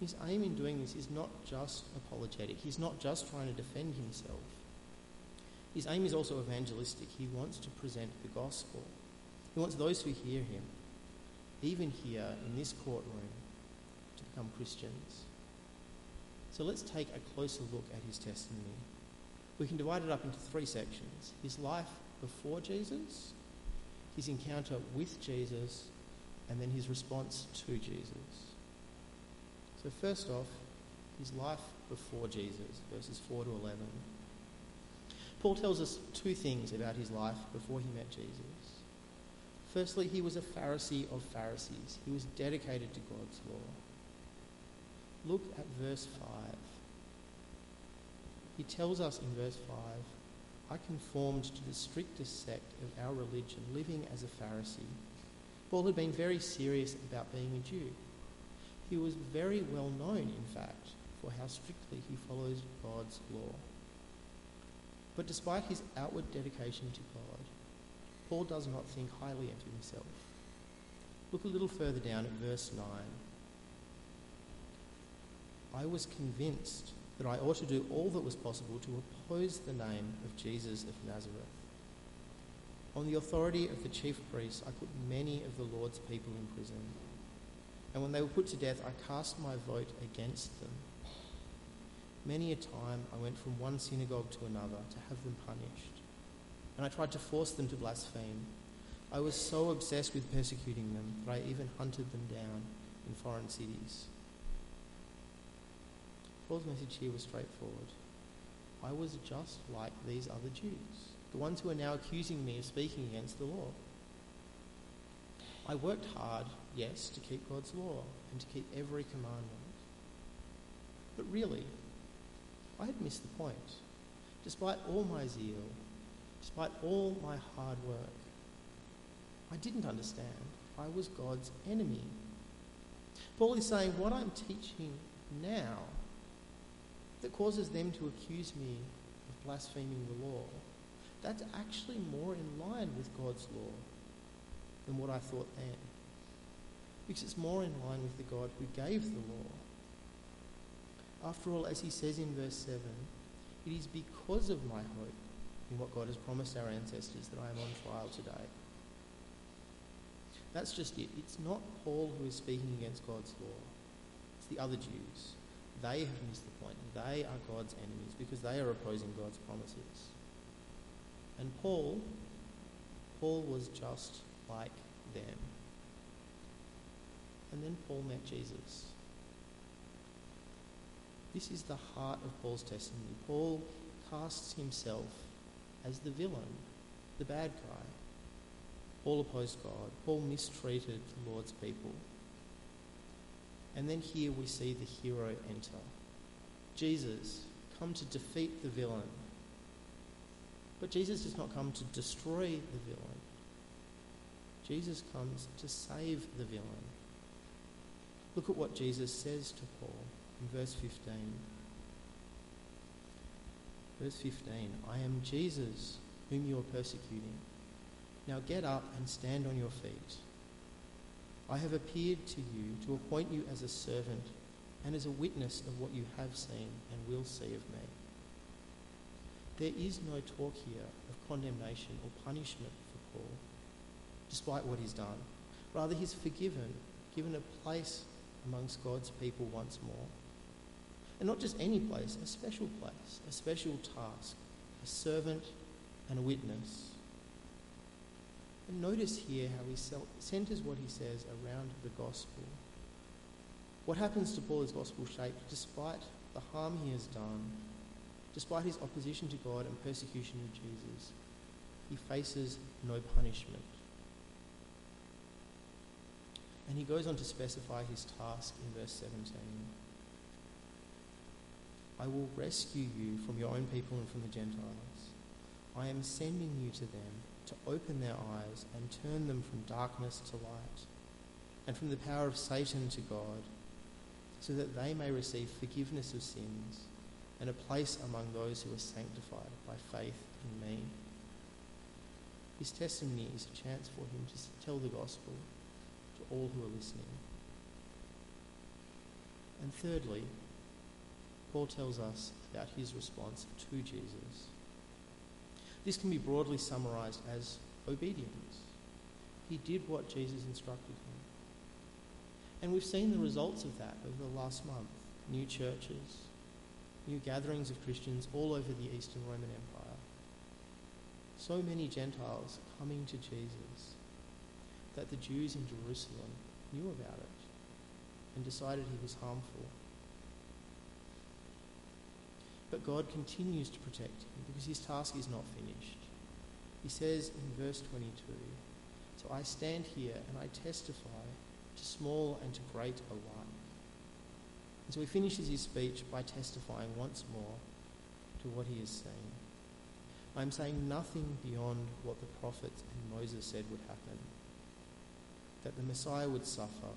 His 0.00 0.14
aim 0.26 0.42
in 0.42 0.54
doing 0.54 0.80
this 0.80 0.96
is 0.96 1.10
not 1.10 1.28
just 1.44 1.84
apologetic, 1.94 2.56
he's 2.56 2.78
not 2.78 2.98
just 2.98 3.30
trying 3.30 3.48
to 3.48 3.52
defend 3.52 3.94
himself. 3.94 4.40
His 5.74 5.86
aim 5.86 6.04
is 6.04 6.14
also 6.14 6.40
evangelistic. 6.40 7.08
He 7.16 7.26
wants 7.26 7.58
to 7.58 7.68
present 7.70 8.10
the 8.22 8.28
gospel. 8.28 8.82
He 9.54 9.60
wants 9.60 9.76
those 9.76 10.02
who 10.02 10.10
hear 10.10 10.40
him, 10.40 10.62
even 11.62 11.90
here 11.90 12.26
in 12.46 12.56
this 12.56 12.72
courtroom, 12.84 13.28
to 14.16 14.22
become 14.24 14.50
Christians. 14.56 15.24
So 16.52 16.64
let's 16.64 16.82
take 16.82 17.08
a 17.14 17.34
closer 17.34 17.62
look 17.72 17.84
at 17.94 18.02
his 18.06 18.18
testimony. 18.18 18.64
We 19.58 19.66
can 19.66 19.76
divide 19.76 20.02
it 20.02 20.10
up 20.10 20.24
into 20.24 20.38
three 20.38 20.66
sections 20.66 21.32
his 21.42 21.58
life 21.58 21.88
before 22.20 22.60
Jesus, 22.60 23.32
his 24.16 24.28
encounter 24.28 24.76
with 24.94 25.20
Jesus, 25.20 25.84
and 26.48 26.60
then 26.60 26.70
his 26.70 26.88
response 26.88 27.46
to 27.66 27.78
Jesus. 27.78 28.54
So, 29.82 29.90
first 30.00 30.28
off, 30.28 30.46
his 31.18 31.32
life 31.34 31.60
before 31.88 32.28
Jesus, 32.28 32.80
verses 32.92 33.20
4 33.28 33.44
to 33.44 33.50
11. 33.50 33.78
Paul 35.40 35.54
tells 35.54 35.80
us 35.80 35.98
two 36.12 36.34
things 36.34 36.72
about 36.72 36.96
his 36.96 37.10
life 37.10 37.36
before 37.52 37.80
he 37.80 37.86
met 37.94 38.10
Jesus. 38.10 38.30
Firstly, 39.72 40.08
he 40.08 40.20
was 40.20 40.36
a 40.36 40.40
Pharisee 40.40 41.10
of 41.12 41.22
Pharisees, 41.32 41.98
he 42.04 42.10
was 42.10 42.24
dedicated 42.36 42.92
to 42.94 43.00
God's 43.00 43.40
law. 43.48 43.60
Look 45.26 45.42
at 45.58 45.66
verse 45.80 46.06
5. 46.18 46.28
He 48.56 48.64
tells 48.64 49.00
us 49.00 49.20
in 49.20 49.42
verse 49.42 49.56
5 49.68 49.76
I 50.72 50.76
conformed 50.86 51.44
to 51.44 51.64
the 51.66 51.74
strictest 51.74 52.46
sect 52.46 52.72
of 52.82 53.04
our 53.04 53.12
religion, 53.12 53.60
living 53.74 54.06
as 54.12 54.22
a 54.22 54.26
Pharisee. 54.26 54.94
Paul 55.70 55.86
had 55.86 55.96
been 55.96 56.12
very 56.12 56.38
serious 56.38 56.94
about 56.94 57.32
being 57.32 57.50
a 57.56 57.68
Jew. 57.68 57.90
He 58.88 58.96
was 58.96 59.14
very 59.32 59.62
well 59.72 59.90
known, 59.98 60.18
in 60.36 60.54
fact, 60.54 60.88
for 61.20 61.30
how 61.30 61.46
strictly 61.46 61.98
he 62.08 62.16
follows 62.28 62.62
God's 62.82 63.20
law. 63.32 63.54
But 65.16 65.26
despite 65.26 65.64
his 65.64 65.82
outward 65.96 66.30
dedication 66.32 66.90
to 66.92 67.00
God, 67.14 67.40
Paul 68.30 68.44
does 68.44 68.68
not 68.68 68.86
think 68.86 69.10
highly 69.20 69.50
of 69.50 69.62
himself. 69.74 70.06
Look 71.32 71.44
a 71.44 71.48
little 71.48 71.68
further 71.68 71.98
down 71.98 72.24
at 72.24 72.30
verse 72.32 72.70
9. 72.74 72.86
I 75.74 75.84
was 75.84 76.06
convinced 76.06 76.92
that 77.18 77.26
I 77.26 77.36
ought 77.36 77.56
to 77.56 77.66
do 77.66 77.84
all 77.90 78.08
that 78.10 78.24
was 78.24 78.36
possible 78.36 78.78
to 78.78 79.02
oppose 79.28 79.58
the 79.58 79.72
name 79.72 80.14
of 80.24 80.36
Jesus 80.36 80.84
of 80.84 80.94
Nazareth. 81.06 81.34
On 82.96 83.06
the 83.06 83.18
authority 83.18 83.66
of 83.68 83.82
the 83.82 83.88
chief 83.88 84.18
priests, 84.32 84.62
I 84.66 84.70
put 84.70 84.88
many 85.08 85.42
of 85.44 85.56
the 85.56 85.64
Lord's 85.76 85.98
people 85.98 86.32
in 86.38 86.46
prison. 86.56 86.80
And 87.94 88.02
when 88.02 88.12
they 88.12 88.22
were 88.22 88.28
put 88.28 88.46
to 88.48 88.56
death, 88.56 88.80
I 88.86 88.90
cast 89.06 89.38
my 89.38 89.54
vote 89.66 89.90
against 90.02 90.58
them. 90.60 90.70
Many 92.24 92.52
a 92.52 92.56
time 92.56 93.02
I 93.12 93.16
went 93.20 93.38
from 93.38 93.58
one 93.58 93.78
synagogue 93.78 94.30
to 94.32 94.46
another 94.46 94.78
to 94.90 94.96
have 95.08 95.22
them 95.24 95.36
punished. 95.46 95.99
And 96.76 96.86
I 96.86 96.88
tried 96.88 97.12
to 97.12 97.18
force 97.18 97.52
them 97.52 97.68
to 97.68 97.76
blaspheme. 97.76 98.46
I 99.12 99.20
was 99.20 99.34
so 99.34 99.70
obsessed 99.70 100.14
with 100.14 100.32
persecuting 100.32 100.94
them 100.94 101.14
that 101.26 101.32
I 101.32 101.42
even 101.48 101.68
hunted 101.78 102.10
them 102.12 102.26
down 102.30 102.62
in 103.08 103.14
foreign 103.14 103.48
cities. 103.48 104.06
Paul's 106.48 106.66
message 106.66 106.98
here 106.98 107.12
was 107.12 107.22
straightforward. 107.22 107.92
I 108.82 108.92
was 108.92 109.16
just 109.24 109.58
like 109.74 109.92
these 110.06 110.26
other 110.28 110.48
Jews, 110.54 111.12
the 111.32 111.38
ones 111.38 111.60
who 111.60 111.70
are 111.70 111.74
now 111.74 111.94
accusing 111.94 112.44
me 112.44 112.58
of 112.58 112.64
speaking 112.64 113.04
against 113.04 113.38
the 113.38 113.44
law. 113.44 113.68
I 115.68 115.74
worked 115.74 116.06
hard, 116.16 116.46
yes, 116.74 117.10
to 117.10 117.20
keep 117.20 117.48
God's 117.48 117.74
law 117.74 118.02
and 118.32 118.40
to 118.40 118.46
keep 118.46 118.66
every 118.76 119.04
commandment. 119.04 119.46
But 121.16 121.30
really, 121.30 121.64
I 122.80 122.86
had 122.86 123.00
missed 123.00 123.22
the 123.22 123.28
point. 123.36 123.74
Despite 124.42 124.78
all 124.88 125.04
my 125.04 125.26
zeal, 125.26 125.62
despite 126.40 126.70
all 126.82 127.16
my 127.22 127.36
hard 127.56 127.78
work, 127.84 128.20
I 129.52 129.56
didn't 129.56 129.84
understand. 129.84 130.26
I 130.78 130.86
was 130.94 131.08
God's 131.08 131.50
enemy. 131.70 132.04
Paul 133.38 133.54
is 133.54 133.66
saying 133.66 133.92
what 133.98 134.12
I'm 134.12 134.30
teaching 134.30 134.92
now 135.42 135.78
that 137.20 137.32
causes 137.32 137.68
them 137.68 137.90
to 137.92 138.06
accuse 138.06 138.54
me 138.56 138.76
of 139.28 139.44
blaspheming 139.44 140.06
the 140.08 140.26
law, 140.26 140.44
that's 141.22 141.42
actually 141.58 141.98
more 142.10 142.34
in 142.34 142.58
line 142.58 142.90
with 142.96 143.14
God's 143.16 143.46
law 143.54 143.72
than 144.86 144.96
what 144.96 145.10
I 145.10 145.18
thought 145.18 145.48
then. 145.56 145.76
Because 147.06 147.22
it's 147.22 147.36
more 147.36 147.62
in 147.62 147.74
line 147.86 148.02
with 148.02 148.16
the 148.16 148.34
God 148.34 148.50
who 148.58 148.64
gave 148.80 149.02
the 149.02 149.18
law. 149.18 149.50
After 151.28 151.50
all, 151.50 151.66
as 151.66 151.80
he 151.80 151.90
says 151.90 152.18
in 152.18 152.34
verse 152.34 152.54
7, 152.54 152.80
it 153.66 153.70
is 153.70 153.86
because 153.86 154.48
of 154.48 154.64
my 154.64 154.78
hope 154.78 155.12
in 155.70 155.78
what 155.78 155.94
God 155.94 156.06
has 156.08 156.16
promised 156.16 156.56
our 156.56 156.68
ancestors 156.68 157.28
that 157.28 157.40
I 157.40 157.50
am 157.50 157.58
on 157.58 157.70
trial 157.84 158.08
today. 158.08 158.44
That's 160.52 160.72
just 160.72 160.98
it. 160.98 161.08
It's 161.16 161.38
not 161.38 161.60
Paul 161.84 162.12
who 162.18 162.26
is 162.26 162.34
speaking 162.34 162.76
against 162.78 163.06
God's 163.06 163.34
law, 163.40 163.60
it's 164.38 164.46
the 164.46 164.58
other 164.58 164.76
Jews 164.76 165.34
they 165.82 166.00
have 166.00 166.22
missed 166.28 166.44
the 166.44 166.64
point. 166.64 166.76
They 166.94 167.24
are 167.24 167.54
God's 167.54 167.74
enemies 167.78 168.14
because 168.18 168.40
they 168.40 168.60
are 168.60 168.70
opposing 168.70 169.12
God's 169.18 169.38
promises. 169.38 170.08
And 171.38 171.50
Paul, 171.62 172.00
Paul 173.20 173.42
was 173.42 173.68
just 173.68 174.18
like 174.48 174.72
them. 175.14 175.38
And 177.52 177.64
then 177.64 177.76
Paul 177.88 178.04
met 178.08 178.24
Jesus. 178.24 178.86
This 181.34 181.50
is 181.50 181.62
the 181.62 181.76
heart 181.76 182.18
of 182.24 182.42
Paul's 182.42 182.62
testimony. 182.62 183.14
Paul 183.26 183.62
casts 184.10 184.54
himself 184.54 185.06
as 185.86 185.98
the 185.98 186.10
villain, 186.10 186.54
the 187.18 187.24
bad 187.24 187.50
guy. 187.50 187.86
Paul 189.04 189.20
opposed 189.20 189.62
God. 189.62 189.90
Paul 190.04 190.20
mistreated 190.20 191.00
the 191.24 191.30
Lord's 191.30 191.52
people. 191.52 191.92
And 193.76 193.88
then 193.88 194.00
here 194.00 194.32
we 194.32 194.46
see 194.46 194.74
the 194.74 194.84
hero 194.84 195.28
enter. 195.48 195.82
Jesus, 196.74 197.42
come 197.78 197.94
to 197.94 198.04
defeat 198.06 198.62
the 198.62 198.68
villain. 198.68 199.08
But 200.80 200.90
Jesus 200.90 201.22
does 201.22 201.36
not 201.36 201.54
come 201.54 201.72
to 201.72 201.84
destroy 201.84 202.50
the 202.50 202.78
villain. 202.86 203.20
Jesus 204.66 205.02
comes 205.12 205.48
to 205.58 205.68
save 205.68 206.26
the 206.38 206.44
villain. 206.44 206.84
Look 208.36 208.48
at 208.48 208.56
what 208.56 208.74
Jesus 208.74 209.12
says 209.12 209.52
to 209.52 209.62
Paul 209.80 209.94
in 210.40 210.58
verse 210.58 210.74
15. 210.74 211.12
Verse 214.00 214.16
15 214.16 214.54
I 214.90 214.98
am 214.98 215.20
Jesus 215.22 215.98
whom 216.30 216.48
you 216.48 216.58
are 216.58 216.74
persecuting. 216.74 217.38
Now 218.26 218.40
get 218.46 218.64
up 218.64 218.84
and 218.96 219.08
stand 219.08 219.46
on 219.46 219.58
your 219.58 219.70
feet. 219.70 220.16
I 221.50 221.58
have 221.58 221.72
appeared 221.72 222.24
to 222.28 222.40
you 222.40 222.76
to 222.86 222.94
appoint 222.94 223.32
you 223.32 223.44
as 223.50 223.62
a 223.62 223.68
servant 223.68 224.24
and 224.84 224.94
as 224.94 225.06
a 225.06 225.10
witness 225.10 225.60
of 225.66 225.80
what 225.80 225.92
you 225.92 226.04
have 226.16 226.36
seen 226.36 226.68
and 226.92 227.08
will 227.08 227.24
see 227.24 227.46
of 227.46 227.68
me. 227.70 227.86
There 229.58 229.72
is 229.76 230.00
no 230.08 230.20
talk 230.20 230.54
here 230.54 230.86
of 231.10 231.28
condemnation 231.28 231.98
or 232.02 232.24
punishment 232.24 232.72
for 232.92 233.18
Paul, 233.18 233.30
despite 234.30 234.64
what 234.64 234.78
he's 234.78 234.94
done. 234.94 235.18
Rather, 235.74 235.94
he's 235.94 236.14
forgiven, 236.14 236.72
given 237.14 237.34
a 237.34 237.40
place 237.62 238.04
amongst 238.46 238.82
God's 238.82 239.10
people 239.10 239.46
once 239.46 239.78
more. 239.84 240.06
And 241.20 241.28
not 241.28 241.38
just 241.38 241.56
any 241.60 241.78
place, 241.78 242.16
a 242.22 242.26
special 242.26 242.66
place, 242.80 243.20
a 243.28 243.32
special 243.32 243.78
task, 243.94 244.36
a 244.82 244.86
servant 244.86 245.44
and 246.08 246.18
a 246.18 246.22
witness. 246.22 246.92
And 248.68 248.80
notice 248.80 249.18
here 249.18 249.48
how 249.48 249.64
he 249.68 249.76
centers 250.18 250.62
what 250.62 250.78
he 250.78 250.88
says 250.88 251.26
around 251.44 251.70
the 251.82 251.90
gospel. 251.90 252.44
What 253.84 253.98
happens 253.98 254.34
to 254.34 254.40
Paul 254.40 254.62
is 254.62 254.72
gospel 254.72 255.04
shaped 255.06 255.48
despite 255.50 256.00
the 256.32 256.40
harm 256.52 256.78
he 256.84 256.92
has 256.92 257.06
done, 257.06 257.50
despite 258.32 258.64
his 258.64 258.78
opposition 258.80 259.28
to 259.28 259.36
God 259.36 259.66
and 259.66 259.84
persecution 259.84 260.40
of 260.44 260.52
Jesus. 260.52 261.12
He 261.90 261.96
faces 261.96 262.58
no 262.86 263.00
punishment. 263.16 263.62
And 266.68 266.78
he 266.78 266.84
goes 266.84 267.08
on 267.08 267.16
to 267.16 267.24
specify 267.24 267.82
his 267.90 268.06
task 268.16 268.54
in 268.64 268.80
verse 268.80 268.92
17. 268.92 269.24
I 272.00 272.06
will 272.06 272.28
rescue 272.34 272.86
you 272.98 273.18
from 273.26 273.38
your 273.38 273.50
own 273.50 273.66
people 273.72 273.98
and 273.98 274.08
from 274.08 274.22
the 274.22 274.28
Gentiles. 274.28 275.10
I 275.76 275.88
am 275.88 276.02
sending 276.02 276.56
you 276.62 276.70
to 276.70 276.80
them 276.80 277.22
to 277.46 277.54
open 277.66 278.00
their 278.00 278.14
eyes 278.14 278.64
and 278.74 278.88
turn 279.02 279.26
them 279.26 279.42
from 279.42 279.74
darkness 279.76 280.22
to 280.30 280.36
light 280.36 280.86
and 281.66 281.76
from 281.76 281.90
the 281.90 281.96
power 281.96 282.26
of 282.26 282.36
Satan 282.36 282.88
to 282.88 283.00
God, 283.02 283.42
so 284.40 284.54
that 284.54 284.74
they 284.74 284.94
may 284.94 285.10
receive 285.10 285.50
forgiveness 285.50 286.14
of 286.14 286.22
sins 286.22 286.80
and 287.38 287.50
a 287.50 287.54
place 287.54 287.98
among 288.04 288.26
those 288.32 288.62
who 288.62 288.74
are 288.74 288.78
sanctified 288.78 289.50
by 289.66 289.74
faith 289.96 290.14
in 290.44 290.66
me. 290.66 290.82
His 292.58 292.70
testimony 292.70 293.28
is 293.34 293.46
a 293.46 293.62
chance 293.62 293.88
for 293.88 294.00
him 294.00 294.26
to 294.28 294.64
tell 294.66 294.78
the 294.78 294.88
gospel 294.88 295.32
to 296.16 296.34
all 296.34 296.50
who 296.54 296.64
are 296.64 296.76
listening. 296.76 297.04
And 299.62 299.74
thirdly, 299.74 300.24
Paul 301.52 301.66
tells 301.66 301.98
us 301.98 302.32
about 302.52 302.68
his 302.76 302.94
response 302.94 303.46
to 303.70 303.76
Jesus. 303.82 304.48
This 305.84 305.96
can 305.96 306.10
be 306.10 306.18
broadly 306.18 306.58
summarized 306.58 307.20
as 307.34 307.58
obedience. 307.88 308.58
He 309.48 309.58
did 309.58 309.88
what 309.88 310.08
Jesus 310.08 310.44
instructed 310.48 310.92
him. 310.92 311.20
And 312.62 312.72
we've 312.72 312.84
seen 312.84 313.10
the 313.10 313.18
results 313.18 313.64
of 313.64 313.78
that 313.78 313.96
over 314.06 314.22
the 314.22 314.38
last 314.38 314.66
month. 314.66 314.88
New 315.30 315.46
churches, 315.46 316.28
new 317.06 317.18
gatherings 317.18 317.70
of 317.70 317.82
Christians 317.84 318.28
all 318.32 318.52
over 318.52 318.72
the 318.72 318.96
Eastern 318.96 319.22
Roman 319.24 319.44
Empire. 319.44 319.96
So 321.38 321.62
many 321.62 321.88
Gentiles 321.88 322.58
coming 322.78 323.06
to 323.06 323.16
Jesus 323.16 323.94
that 324.96 325.08
the 325.08 325.16
Jews 325.16 325.54
in 325.54 325.66
Jerusalem 325.66 326.30
knew 326.72 326.90
about 326.90 327.18
it 327.18 327.40
and 328.36 328.44
decided 328.44 328.84
he 328.90 329.02
was 329.02 329.16
harmful. 329.20 329.64
But 332.70 332.84
God 332.84 333.10
continues 333.10 333.68
to 333.70 333.78
protect 333.80 334.22
him 334.22 334.44
because 334.46 334.66
his 334.66 334.78
task 334.78 335.16
is 335.16 335.28
not 335.28 335.44
finished. 335.56 335.98
He 336.82 336.88
says 336.88 337.30
in 337.30 337.64
verse 337.64 337.82
22 337.90 338.12
So 339.16 339.26
I 339.32 339.42
stand 339.42 339.84
here 339.84 340.14
and 340.28 340.38
I 340.38 340.46
testify 340.64 341.24
to 341.76 341.84
small 341.84 342.38
and 342.42 342.54
to 342.54 342.60
great 342.72 343.00
alike. 343.10 343.60
And 344.86 344.94
so 344.94 345.00
he 345.00 345.06
finishes 345.06 345.48
his 345.48 345.60
speech 345.60 346.04
by 346.10 346.22
testifying 346.22 346.90
once 346.96 347.24
more 347.32 347.54
to 348.42 348.48
what 348.48 348.66
he 348.66 348.80
has 348.80 348.90
seen. 348.90 349.30
I'm 350.36 350.50
saying 350.50 350.88
nothing 350.88 351.38
beyond 351.44 351.86
what 352.02 352.20
the 352.20 352.26
prophets 352.40 352.82
and 352.82 353.20
Moses 353.20 353.44
said 353.44 353.64
would 353.70 353.80
happen 353.88 354.18
that 355.64 355.76
the 355.76 355.82
Messiah 355.82 356.28
would 356.28 356.46
suffer 356.46 356.94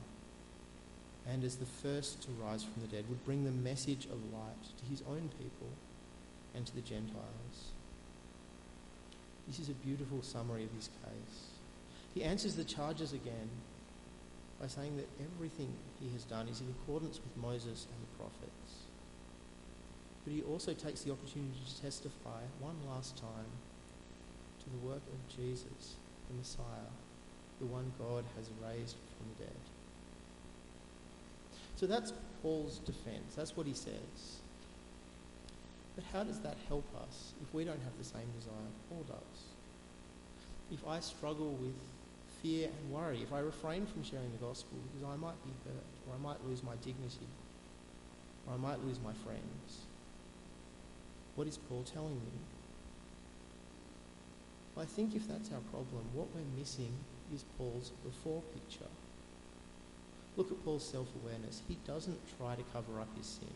and 1.29 1.43
as 1.43 1.55
the 1.55 1.65
first 1.65 2.21
to 2.23 2.31
rise 2.31 2.63
from 2.63 2.81
the 2.81 2.87
dead 2.87 3.05
would 3.09 3.25
bring 3.25 3.45
the 3.45 3.51
message 3.51 4.05
of 4.05 4.33
light 4.33 4.63
to 4.77 4.85
his 4.89 5.01
own 5.09 5.29
people 5.37 5.69
and 6.55 6.65
to 6.65 6.75
the 6.75 6.81
Gentiles. 6.81 7.71
This 9.47 9.59
is 9.59 9.69
a 9.69 9.73
beautiful 9.73 10.21
summary 10.21 10.63
of 10.63 10.71
his 10.71 10.89
case. 11.03 11.49
He 12.13 12.23
answers 12.23 12.55
the 12.55 12.63
charges 12.63 13.13
again 13.13 13.49
by 14.61 14.67
saying 14.67 14.95
that 14.97 15.09
everything 15.19 15.73
he 15.99 16.09
has 16.13 16.23
done 16.23 16.47
is 16.47 16.61
in 16.61 16.67
accordance 16.69 17.19
with 17.19 17.35
Moses 17.35 17.87
and 17.91 17.99
the 18.01 18.17
prophets. 18.17 18.87
But 20.23 20.33
he 20.33 20.41
also 20.43 20.73
takes 20.73 21.01
the 21.01 21.11
opportunity 21.11 21.59
to 21.67 21.81
testify 21.81 22.39
one 22.59 22.77
last 22.87 23.17
time 23.17 23.51
to 24.63 24.69
the 24.69 24.87
work 24.87 25.01
of 25.11 25.35
Jesus, 25.35 25.95
the 26.29 26.37
Messiah, 26.37 26.91
the 27.59 27.65
one 27.65 27.91
God 27.99 28.23
has 28.37 28.49
raised 28.63 28.95
from 29.17 29.27
the 29.35 29.43
dead. 29.43 29.72
So 31.75 31.87
that's 31.87 32.13
Paul's 32.41 32.79
defense. 32.79 33.33
That's 33.35 33.55
what 33.57 33.65
he 33.65 33.73
says. 33.73 34.39
But 35.95 36.05
how 36.11 36.23
does 36.23 36.39
that 36.39 36.57
help 36.67 36.85
us 37.01 37.33
if 37.41 37.53
we 37.53 37.63
don't 37.63 37.81
have 37.83 37.97
the 37.97 38.03
same 38.03 38.29
desire 38.37 38.53
Paul 38.89 39.03
does? 39.07 39.43
If 40.71 40.87
I 40.87 40.99
struggle 40.99 41.51
with 41.51 41.75
fear 42.41 42.67
and 42.67 42.91
worry, 42.91 43.21
if 43.21 43.31
I 43.31 43.39
refrain 43.39 43.85
from 43.85 44.03
sharing 44.03 44.31
the 44.31 44.45
gospel 44.45 44.77
because 44.91 45.07
I 45.07 45.15
might 45.15 45.41
be 45.45 45.51
hurt, 45.65 45.85
or 46.07 46.15
I 46.15 46.21
might 46.21 46.43
lose 46.47 46.63
my 46.63 46.75
dignity, 46.83 47.27
or 48.47 48.53
I 48.55 48.57
might 48.57 48.83
lose 48.83 48.99
my 49.03 49.13
friends, 49.13 49.85
what 51.35 51.47
is 51.47 51.57
Paul 51.57 51.83
telling 51.83 52.15
me? 52.15 52.39
I 54.75 54.85
think 54.85 55.15
if 55.15 55.27
that's 55.27 55.51
our 55.51 55.61
problem, 55.71 56.03
what 56.13 56.27
we're 56.33 56.59
missing 56.59 56.93
is 57.33 57.45
Paul's 57.57 57.91
before 58.03 58.41
picture. 58.53 58.89
Look 60.35 60.51
at 60.51 60.63
Paul's 60.65 60.85
self 60.85 61.07
awareness. 61.23 61.61
He 61.67 61.77
doesn't 61.85 62.19
try 62.37 62.55
to 62.55 62.63
cover 62.73 62.99
up 62.99 63.09
his 63.17 63.27
sin, 63.27 63.53